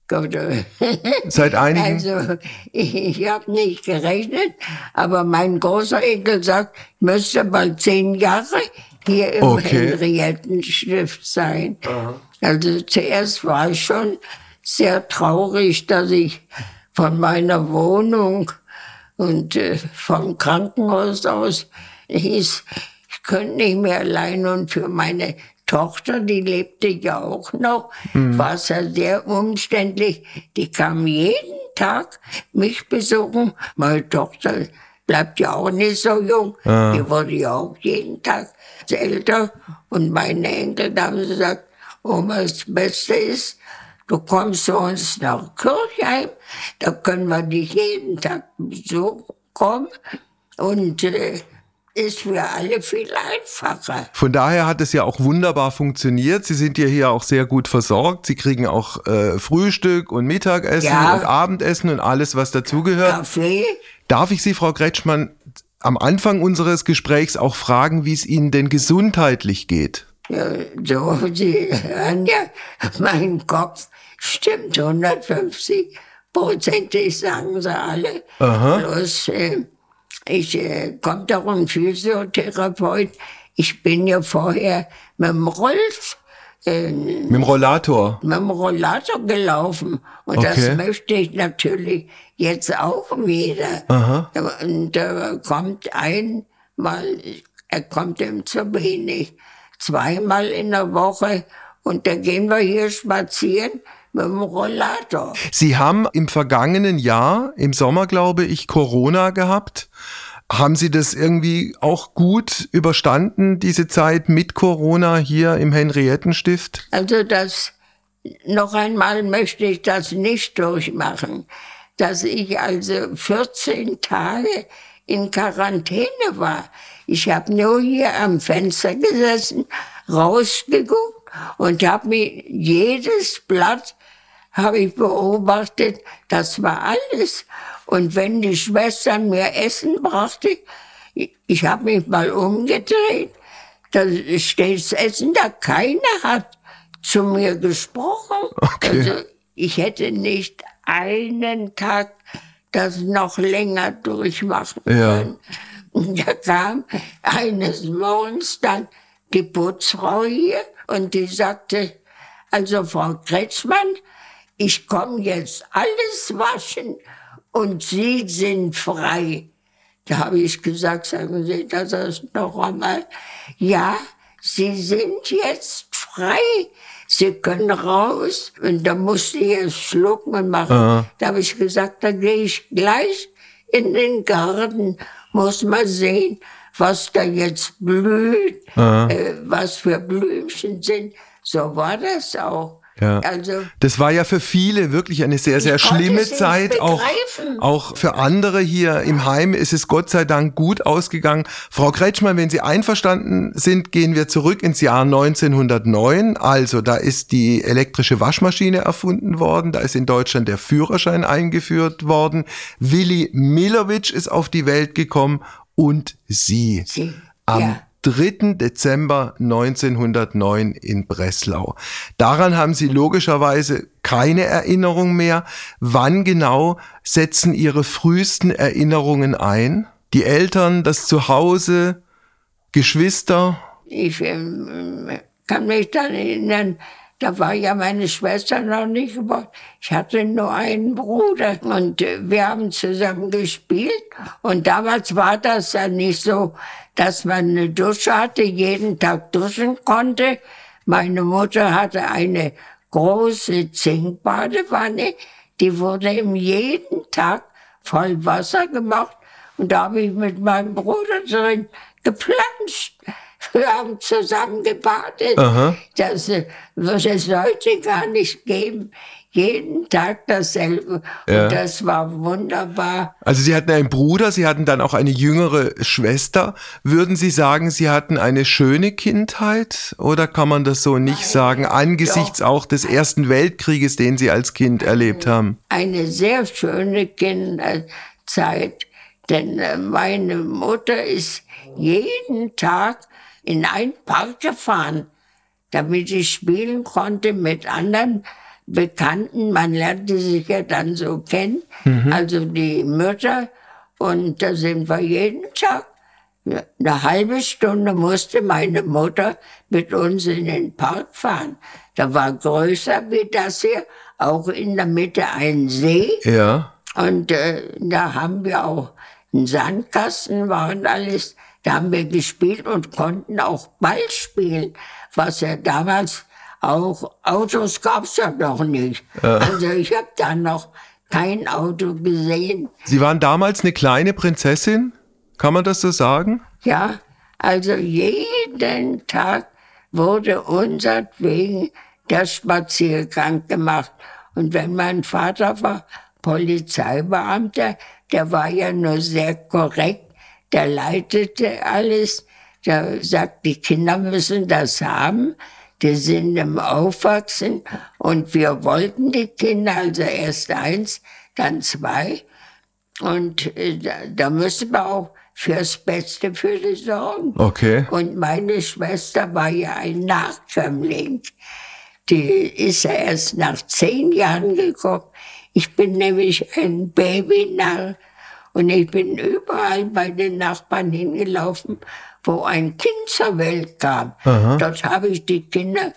Gott, 0.08 0.34
äh, 0.36 0.64
Seit 1.28 1.54
einigen? 1.54 1.86
Also, 1.86 2.38
ich, 2.72 2.96
ich 2.96 3.28
habe 3.28 3.52
nicht 3.52 3.86
gerechnet, 3.86 4.54
aber 4.94 5.24
mein 5.24 5.60
großer 5.60 6.02
Enkel 6.02 6.44
sagt, 6.44 6.78
ich 6.78 7.02
müsste 7.02 7.44
mal 7.44 7.76
zehn 7.76 8.16
Jahre 8.16 8.62
hier 9.06 9.34
im 9.34 9.44
okay. 9.44 9.90
Henriettenstift 9.90 11.26
sein. 11.26 11.78
Aha. 11.86 12.20
Also 12.42 12.82
zuerst 12.82 13.44
war 13.44 13.70
ich 13.70 13.84
schon 13.84 14.18
sehr 14.62 15.08
traurig, 15.08 15.88
dass 15.88 16.12
ich 16.12 16.42
von 16.94 17.20
meiner 17.20 17.70
Wohnung 17.72 18.52
und 19.18 19.56
äh, 19.56 19.78
vom 19.78 20.38
Krankenhaus 20.38 21.26
aus 21.26 21.68
hieß, 22.10 22.64
ich 23.10 23.24
könnte 23.24 23.56
nicht 23.56 23.78
mehr 23.78 24.00
allein 24.00 24.46
und 24.46 24.72
für 24.72 24.88
meine 24.88 25.36
Tochter, 25.68 26.22
die 26.22 26.42
lebte 26.42 26.88
ja 26.88 27.22
auch 27.22 27.54
noch, 27.54 27.92
mhm. 28.14 28.38
war 28.38 28.54
es 28.54 28.70
ja 28.70 28.84
sehr 28.90 29.28
umständlich. 29.28 30.26
Die 30.56 30.72
kam 30.72 31.06
jeden 31.06 31.60
Tag 31.76 32.20
mich 32.54 32.90
besuchen. 32.90 33.54
Meine 33.76 34.08
Tochter 34.10 34.66
bleibt 35.06 35.40
ja 35.40 35.54
auch 35.54 35.70
nicht 35.70 36.02
so 36.02 36.22
jung. 36.22 36.58
Ah. 36.64 36.94
Die 36.94 37.08
wurde 37.08 37.34
ja 37.34 37.54
auch 37.54 37.78
jeden 37.80 38.24
Tag 38.24 38.54
älter. 38.90 39.52
Und 39.90 40.12
meine 40.12 40.48
Enkel 40.48 40.94
haben 41.00 41.18
gesagt, 41.18 41.66
Oma, 42.04 42.42
das 42.42 42.64
Beste 42.66 43.14
ist, 43.14 43.60
du 44.08 44.20
kommst 44.20 44.66
zu 44.66 44.78
uns 44.78 45.20
nach 45.20 45.54
Kirchheim, 45.56 46.30
da 46.80 46.92
können 46.92 47.28
wir 47.28 47.42
dich 47.42 47.74
jeden 47.74 48.20
Tag 48.20 48.44
besuchen 48.58 49.26
kommen. 49.54 49.90
Und 50.58 51.04
äh, 51.04 51.42
ist 51.98 52.20
für 52.20 52.42
alle 52.42 52.82
viel 52.82 53.10
einfacher. 53.34 54.08
Von 54.14 54.32
daher 54.32 54.68
hat 54.68 54.82
es 54.82 54.94
ja 54.94 55.04
auch 55.04 55.20
wunderbar 55.20 55.72
funktioniert. 55.72 56.46
Sie 56.46 56.54
sind 56.54 56.78
ja 56.78 56.86
hier 56.86 57.10
auch 57.10 57.24
sehr 57.24 57.46
gut 57.46 57.68
versorgt. 57.68 58.28
Sie 58.28 58.36
kriegen 58.36 58.68
auch 58.68 59.06
äh, 59.08 59.40
Frühstück 59.40 60.12
und 60.12 60.26
Mittagessen 60.26 60.88
ja. 60.88 61.16
und 61.16 61.26
Abendessen 61.26 61.90
und 61.90 62.00
alles, 62.00 62.36
was 62.36 62.52
dazugehört. 62.52 63.12
Kaffee. 63.12 63.66
Darf 64.08 64.32
ich 64.32 64.44
Sie, 64.44 64.54
Frau 64.54 64.74
Kretschmann, 64.74 65.32
am 65.80 65.98
Anfang 65.98 66.42
unseres 66.42 66.86
Gesprächs 66.86 67.36
auch 67.36 67.56
fragen, 67.56 68.06
wie 68.06 68.14
es 68.14 68.26
Ihnen 68.26 68.52
denn 68.52 68.70
gesundheitlich 68.70 69.68
geht? 69.68 70.06
Ja, 70.30 70.46
so, 70.84 71.20
Sie 71.34 71.70
hören 71.72 72.26
ja, 72.26 72.36
mein 73.00 73.48
Kopf 73.48 73.88
stimmt 74.18 74.78
150 74.78 75.98
prozentig, 76.38 77.18
sagen 77.18 77.62
sie 77.62 77.76
alle. 77.76 78.24
Aha. 78.40 78.78
Bloß, 78.78 79.30
äh, 79.30 79.66
ich 80.30 80.58
äh, 80.58 80.98
komme 81.02 81.26
doch 81.26 81.46
ein 81.48 81.68
Physiotherapeut. 81.68 83.10
Ich 83.56 83.82
bin 83.84 84.08
ja 84.08 84.22
vorher 84.22 84.88
mit 85.18 85.30
dem 85.30 85.48
Rolls, 85.48 86.18
äh, 86.66 86.92
mit 86.92 87.32
dem 87.32 87.44
Rollator? 87.44 88.20
Mit 88.22 88.38
dem 88.38 88.50
Rollator 88.50 89.26
gelaufen. 89.26 90.00
Und 90.26 90.38
okay. 90.38 90.54
das 90.56 90.78
möchte 90.78 91.14
ich 91.14 91.34
natürlich 91.34 92.08
jetzt 92.36 92.78
auch 92.78 93.06
wieder. 93.18 93.84
Aha. 93.88 94.32
Und 94.62 94.96
da 94.96 95.32
äh, 95.32 95.40
kommt 95.40 95.94
einmal, 95.94 97.06
er 97.70 97.82
kommt 97.82 98.22
ihm 98.22 98.46
zu 98.46 98.74
wenig, 98.74 99.34
zweimal 99.80 100.48
in 100.48 100.72
der 100.72 100.94
Woche. 100.94 101.46
Und 101.84 102.06
da 102.06 102.16
gehen 102.16 102.50
wir 102.50 102.58
hier 102.58 102.90
spazieren 102.90 103.82
mit 104.18 104.26
dem 104.26 104.42
Rollator. 104.42 105.34
Sie 105.52 105.78
haben 105.78 106.08
im 106.12 106.28
vergangenen 106.28 107.00
Jahr, 107.00 107.54
im 107.56 107.72
Sommer 107.72 108.08
glaube 108.08 108.44
ich, 108.44 108.68
Corona 108.68 109.30
gehabt. 109.30 109.90
Haben 110.52 110.76
Sie 110.76 110.90
das 110.90 111.14
irgendwie 111.14 111.76
auch 111.82 112.14
gut 112.14 112.70
überstanden, 112.72 113.60
diese 113.60 113.88
Zeit 113.88 114.30
mit 114.30 114.54
Corona 114.54 115.18
hier 115.18 115.56
im 115.58 115.74
Henriettenstift? 115.74 116.88
Also 116.92 117.24
das, 117.24 117.74
noch 118.46 118.74
einmal 118.74 119.24
möchte 119.24 119.66
ich 119.66 119.82
das 119.82 120.14
nicht 120.14 120.58
durchmachen, 120.58 121.46
dass 121.98 122.24
ich 122.24 122.60
also 122.60 123.16
14 123.16 124.00
Tage 124.02 124.68
in 125.06 125.32
Quarantäne 125.32 126.08
war. 126.32 126.70
Ich 127.08 127.30
habe 127.30 127.54
nur 127.54 127.82
hier 127.82 128.14
am 128.16 128.40
Fenster 128.40 128.96
gesessen, 128.96 129.66
rausgeguckt 130.10 131.32
und 131.58 131.84
habe 131.84 132.08
mir 132.08 132.44
jedes 132.50 133.42
Blatt 133.48 133.96
habe 134.58 134.80
ich 134.80 134.96
beobachtet, 134.96 136.02
das 136.28 136.62
war 136.62 136.82
alles. 136.82 137.46
Und 137.86 138.16
wenn 138.16 138.42
die 138.42 138.58
Schwestern 138.58 139.30
mir 139.30 139.56
Essen 139.56 140.02
brachte, 140.02 140.58
ich 141.14 141.66
habe 141.66 141.86
mich 141.86 142.08
mal 142.08 142.32
umgedreht, 142.32 143.32
da 143.92 144.06
steht 144.38 144.80
das 144.80 144.92
Essen 144.94 145.34
da, 145.34 145.50
keiner 145.50 146.02
hat 146.24 146.58
zu 147.02 147.24
mir 147.24 147.56
gesprochen. 147.56 148.50
Okay. 148.58 149.00
Also 149.00 149.14
ich 149.56 149.78
hätte 149.78 150.12
nicht 150.12 150.64
einen 150.84 151.76
Tag 151.76 152.14
das 152.72 152.98
noch 152.98 153.38
länger 153.38 153.92
durchmachen 153.92 154.84
können. 154.84 155.00
Ja. 155.00 155.36
Und 155.92 156.20
da 156.20 156.34
kam 156.34 156.84
eines 157.22 157.86
Morgens 157.86 158.60
dann 158.60 158.88
die 159.34 159.44
Putzfrau 159.44 160.26
hier 160.26 160.62
und 160.88 161.14
die 161.14 161.26
sagte, 161.28 161.94
also 162.52 162.84
Frau 162.84 163.16
Kretschmann, 163.26 163.96
ich 164.58 164.88
komme 164.88 165.22
jetzt 165.22 165.66
alles 165.72 166.34
waschen 166.38 166.98
und 167.52 167.84
Sie 167.84 168.28
sind 168.28 168.76
frei. 168.76 169.50
Da 170.06 170.20
habe 170.20 170.40
ich 170.40 170.62
gesagt, 170.62 171.06
sagen 171.06 171.46
Sie 171.46 171.68
das 171.68 172.24
noch 172.34 172.58
einmal. 172.58 173.06
Ja, 173.58 173.98
Sie 174.42 174.82
sind 174.82 175.30
jetzt 175.30 175.88
frei. 175.92 176.40
Sie 177.08 177.34
können 177.34 177.72
raus. 177.72 178.54
Und 178.62 178.84
da 178.84 178.96
musste 178.96 179.38
ich 179.38 179.60
erst 179.60 179.78
schlucken 179.78 180.50
machen. 180.50 180.76
Aha. 180.76 181.06
Da 181.18 181.28
habe 181.28 181.40
ich 181.40 181.58
gesagt, 181.58 182.04
da 182.04 182.12
gehe 182.12 182.44
ich 182.44 182.68
gleich 182.70 183.30
in 183.70 183.94
den 183.94 184.24
Garten, 184.26 184.98
muss 185.34 185.64
mal 185.64 185.86
sehen, 185.88 186.40
was 186.78 187.12
da 187.12 187.24
jetzt 187.24 187.74
blüht, 187.80 188.66
äh, 188.76 189.34
was 189.44 189.78
für 189.78 190.00
Blümchen 190.00 190.82
sind. 190.82 191.14
So 191.44 191.76
war 191.76 191.98
das 191.98 192.36
auch. 192.36 192.82
Ja. 193.00 193.20
Also, 193.20 193.62
das 193.80 194.00
war 194.00 194.12
ja 194.12 194.24
für 194.24 194.40
viele 194.40 194.92
wirklich 194.92 195.24
eine 195.24 195.38
sehr, 195.38 195.62
sehr 195.62 195.78
schlimme 195.78 196.24
Zeit. 196.24 196.82
Auch, 196.82 197.02
auch 197.60 197.98
für 197.98 198.16
andere 198.16 198.60
hier 198.60 199.02
im 199.02 199.26
Heim 199.26 199.54
ist 199.54 199.74
es 199.74 199.88
Gott 199.88 200.10
sei 200.10 200.26
Dank 200.26 200.56
gut 200.56 200.86
ausgegangen. 200.86 201.44
Frau 201.70 201.92
Kretschmann, 201.92 202.38
wenn 202.38 202.50
Sie 202.50 202.62
einverstanden 202.62 203.52
sind, 203.54 203.92
gehen 203.92 204.16
wir 204.16 204.28
zurück 204.28 204.64
ins 204.64 204.82
Jahr 204.82 205.02
1909. 205.02 206.38
Also 206.38 206.82
da 206.82 206.96
ist 206.96 207.32
die 207.32 207.64
elektrische 207.64 208.20
Waschmaschine 208.20 208.80
erfunden 208.80 209.40
worden. 209.40 209.72
Da 209.72 209.80
ist 209.80 209.96
in 209.96 210.06
Deutschland 210.06 210.48
der 210.48 210.58
Führerschein 210.58 211.24
eingeführt 211.24 212.08
worden. 212.08 212.46
Willi 212.80 213.30
Milovic 213.34 214.12
ist 214.12 214.28
auf 214.28 214.50
die 214.50 214.66
Welt 214.66 214.96
gekommen 214.96 215.42
und 215.76 216.18
Sie. 216.28 216.84
Sie. 216.88 217.14
Am 217.46 217.62
ja. 217.62 217.87
3. 218.08 218.54
Dezember 218.54 219.36
1909 219.38 220.72
in 220.72 221.08
Breslau. 221.08 221.76
Daran 222.18 222.56
haben 222.56 222.74
Sie 222.74 222.88
logischerweise 222.88 223.90
keine 224.02 224.44
Erinnerung 224.44 225.14
mehr. 225.14 225.44
Wann 225.82 226.24
genau 226.24 226.80
setzen 227.04 227.54
Ihre 227.54 227.84
frühesten 227.84 228.52
Erinnerungen 228.52 229.36
ein? 229.36 229.88
Die 230.14 230.24
Eltern, 230.24 230.84
das 230.84 231.08
Zuhause, 231.08 232.02
Geschwister? 232.72 233.62
Ich 233.86 234.22
äh, 234.22 234.38
kann 235.46 235.68
mich 235.68 235.92
dann 235.92 236.14
erinnern, 236.14 236.78
da 237.20 237.38
war 237.40 237.54
ja 237.54 237.74
meine 237.74 238.08
Schwester 238.08 238.62
noch 238.62 238.86
nicht 238.86 239.16
geboren. 239.16 239.48
Ich 239.82 239.92
hatte 239.92 240.24
nur 240.24 240.54
einen 240.54 240.96
Bruder 240.96 241.60
und 241.62 242.02
äh, 242.02 242.20
wir 242.22 242.48
haben 242.48 242.72
zusammen 242.72 243.32
gespielt. 243.32 243.92
Und 244.44 244.66
damals 244.66 245.14
war 245.16 245.38
das 245.38 245.74
ja 245.74 245.88
nicht 245.88 246.22
so, 246.22 246.54
dass 246.98 247.26
man 247.26 247.50
eine 247.50 247.70
Dusche 247.70 248.18
hatte, 248.18 248.44
jeden 248.44 249.00
Tag 249.00 249.32
duschen 249.32 249.78
konnte. 249.86 250.40
Meine 250.86 251.22
Mutter 251.22 251.74
hatte 251.74 252.10
eine 252.10 252.54
große 252.92 253.72
Zinkbadewanne, 253.72 255.14
die 255.60 255.80
wurde 255.80 256.12
ihm 256.12 256.36
jeden 256.36 257.10
Tag 257.12 257.44
voll 257.84 258.26
Wasser 258.26 258.68
gemacht. 258.68 259.16
Und 259.58 259.72
da 259.72 259.86
habe 259.86 260.02
ich 260.02 260.12
mit 260.12 260.40
meinem 260.40 260.74
Bruder 260.74 261.22
drin 261.28 261.70
geplanscht. 262.04 262.96
Wir 263.54 263.68
haben 263.68 264.00
zusammen 264.00 264.64
gebadet. 264.64 265.38
Aha. 265.38 265.76
Das 265.96 266.30
äh, 266.30 266.46
wird 266.76 267.06
es 267.06 267.30
heute 267.30 267.80
gar 267.82 268.08
nicht 268.08 268.46
geben. 268.46 268.92
Jeden 269.38 269.88
Tag 269.88 270.26
dasselbe. 270.26 271.04
Ja. 271.30 271.44
Und 271.44 271.52
das 271.52 271.86
war 271.86 272.12
wunderbar. 272.12 273.16
Also 273.22 273.44
Sie 273.44 273.54
hatten 273.54 273.70
einen 273.70 273.88
Bruder, 273.88 274.32
Sie 274.32 274.48
hatten 274.48 274.66
dann 274.66 274.82
auch 274.82 274.96
eine 274.96 275.12
jüngere 275.12 275.76
Schwester. 275.80 276.56
Würden 276.84 277.16
Sie 277.16 277.30
sagen, 277.30 277.70
Sie 277.70 277.88
hatten 277.88 278.18
eine 278.18 278.46
schöne 278.46 278.94
Kindheit? 278.94 279.96
Oder 280.00 280.26
kann 280.26 280.50
man 280.50 280.64
das 280.64 280.82
so 280.82 280.98
nicht 280.98 281.22
Nein, 281.22 281.30
sagen, 281.30 281.66
angesichts 281.68 282.40
doch. 282.40 282.48
auch 282.48 282.66
des 282.66 282.84
Ersten 282.84 283.30
Weltkrieges, 283.30 283.96
den 283.96 284.18
Sie 284.18 284.32
als 284.32 284.56
Kind 284.56 284.82
eine, 284.82 284.90
erlebt 284.90 285.28
haben? 285.28 285.60
Eine 285.70 286.08
sehr 286.08 286.48
schöne 286.48 287.06
Kinderzeit. 287.06 288.88
Denn 289.30 289.60
äh, 289.60 289.78
meine 289.78 290.38
Mutter 290.38 291.04
ist 291.04 291.44
jeden 291.76 292.56
Tag 292.56 293.02
in 293.44 293.66
einen 293.66 293.94
Park 294.04 294.40
gefahren, 294.40 295.06
damit 295.70 296.10
ich 296.10 296.34
spielen 296.34 296.84
konnte 296.84 297.34
mit 297.34 297.72
anderen 297.72 298.24
Bekannten. 298.68 299.52
Man 299.52 299.74
lernte 299.74 300.20
sich 300.20 300.48
ja 300.48 300.62
dann 300.62 300.96
so 300.96 301.20
kennen, 301.20 301.64
mhm. 301.86 302.14
also 302.14 302.46
die 302.46 302.84
Mütter. 302.84 303.50
Und 303.98 304.42
da 304.42 304.56
sind 304.56 304.88
wir 304.88 305.00
jeden 305.00 305.44
Tag. 305.56 305.88
Eine 306.46 307.04
halbe 307.04 307.42
Stunde 307.42 307.94
musste 307.94 308.42
meine 308.42 308.84
Mutter 308.84 309.38
mit 309.70 309.94
uns 309.94 310.28
in 310.28 310.46
den 310.46 310.76
Park 310.76 311.08
fahren. 311.12 311.58
Da 311.96 312.14
war 312.14 312.32
größer 312.32 313.10
wie 313.10 313.28
das 313.30 313.62
hier, 313.62 313.86
auch 314.18 314.48
in 314.48 314.76
der 314.76 314.86
Mitte 314.86 315.26
ein 315.28 315.68
See. 315.68 316.12
Ja. 316.24 316.74
Und 316.96 317.32
äh, 317.32 317.64
da 317.80 318.14
haben 318.14 318.46
wir 318.46 318.66
auch 318.66 318.94
einen 319.34 319.48
Sandkasten, 319.48 320.48
war 320.48 320.70
und 320.70 320.86
alles. 320.86 321.36
Da 321.64 321.74
haben 321.74 321.92
wir 321.92 322.06
gespielt 322.06 322.66
und 322.66 322.96
konnten 322.96 323.40
auch 323.40 323.68
Ball 323.80 324.00
spielen, 324.10 324.74
was 325.16 325.42
ja 325.42 325.58
damals 325.58 326.27
auch 326.62 327.12
Autos 327.24 327.82
gab's 327.82 328.18
ja 328.18 328.32
noch 328.32 328.64
nicht. 328.64 329.04
Äh. 329.22 329.28
Also 329.28 329.70
ich 329.72 329.92
habe 329.94 330.08
da 330.18 330.36
noch 330.36 330.70
kein 331.10 331.48
Auto 331.48 331.94
gesehen. 331.94 332.70
Sie 332.86 333.00
waren 333.00 333.20
damals 333.20 333.62
eine 333.62 333.72
kleine 333.72 334.14
Prinzessin, 334.14 334.94
kann 335.38 335.54
man 335.54 335.64
das 335.64 335.82
so 335.82 335.92
sagen? 335.92 336.42
Ja, 336.64 337.00
also 337.38 337.74
jeden 337.74 339.06
Tag 339.08 339.48
wurde 339.92 340.42
unsertwegen 340.42 341.70
der 342.10 342.26
Spaziergang 342.26 343.48
gemacht. 343.48 343.92
Und 344.36 344.54
wenn 344.54 344.76
mein 344.76 345.04
Vater 345.04 345.62
war 345.62 345.86
Polizeibeamter, 346.22 347.78
der 348.12 348.32
war 348.32 348.50
ja 348.50 348.72
nur 348.74 349.00
sehr 349.00 349.36
korrekt 349.36 350.08
der 350.52 350.68
leitete 350.68 351.66
alles. 351.66 352.26
Der 352.66 353.04
sagt, 353.04 353.46
die 353.46 353.62
Kinder 353.62 353.98
müssen 353.98 354.48
das 354.48 354.82
haben. 354.82 355.36
Die 355.82 355.96
sind 355.96 356.38
im 356.38 356.58
Aufwachsen 356.58 357.64
und 358.00 358.34
wir 358.34 358.64
wollten 358.64 359.12
die 359.12 359.28
Kinder, 359.28 359.76
also 359.76 360.02
erst 360.02 360.52
eins, 360.52 361.02
dann 361.36 361.62
zwei. 361.62 362.24
Und 363.02 363.56
äh, 363.56 363.78
da, 364.10 364.30
müssen 364.30 364.72
wir 364.72 364.86
auch 364.86 365.12
fürs 365.36 365.78
Beste 365.78 366.34
für 366.34 366.58
die 366.58 366.76
sorgen. 366.76 367.34
Okay. 367.38 367.86
Und 367.92 368.16
meine 368.16 368.60
Schwester 368.60 369.32
war 369.36 369.50
ja 369.50 369.76
ein 369.76 370.00
Nachkömmling. 370.00 371.22
Die 372.10 372.48
ist 372.48 372.84
ja 372.84 372.94
erst 372.94 373.38
nach 373.38 373.62
zehn 373.68 374.12
Jahren 374.14 374.56
gekommen. 374.56 375.04
Ich 375.54 375.76
bin 375.76 375.94
nämlich 375.94 376.58
ein 376.58 376.92
Baby 376.92 377.54
nach 377.56 377.96
und 378.54 378.70
ich 378.70 378.90
bin 378.90 379.18
überall 379.18 379.86
bei 379.86 380.10
den 380.10 380.38
Nachbarn 380.38 380.92
hingelaufen, 380.92 381.78
wo 382.28 382.44
ein 382.44 382.78
Kind 382.78 383.08
zur 383.08 383.38
Welt 383.38 383.80
kam. 383.80 384.14
Aha. 384.24 384.58
Dort 384.58 384.84
habe 384.84 385.08
ich 385.08 385.26
die 385.26 385.50
Kinder 385.50 385.94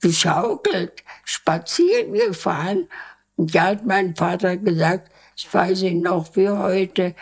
geschaukelt, 0.00 1.02
spazieren 1.24 2.14
gefahren. 2.14 2.88
Und 3.36 3.54
da 3.54 3.64
hat 3.64 3.84
mein 3.84 4.14
Vater 4.14 4.56
gesagt, 4.56 5.10
das 5.36 5.52
weiß 5.52 5.82
ich 5.82 5.94
noch 5.94 6.36
wie 6.36 6.48
heute, 6.48 7.14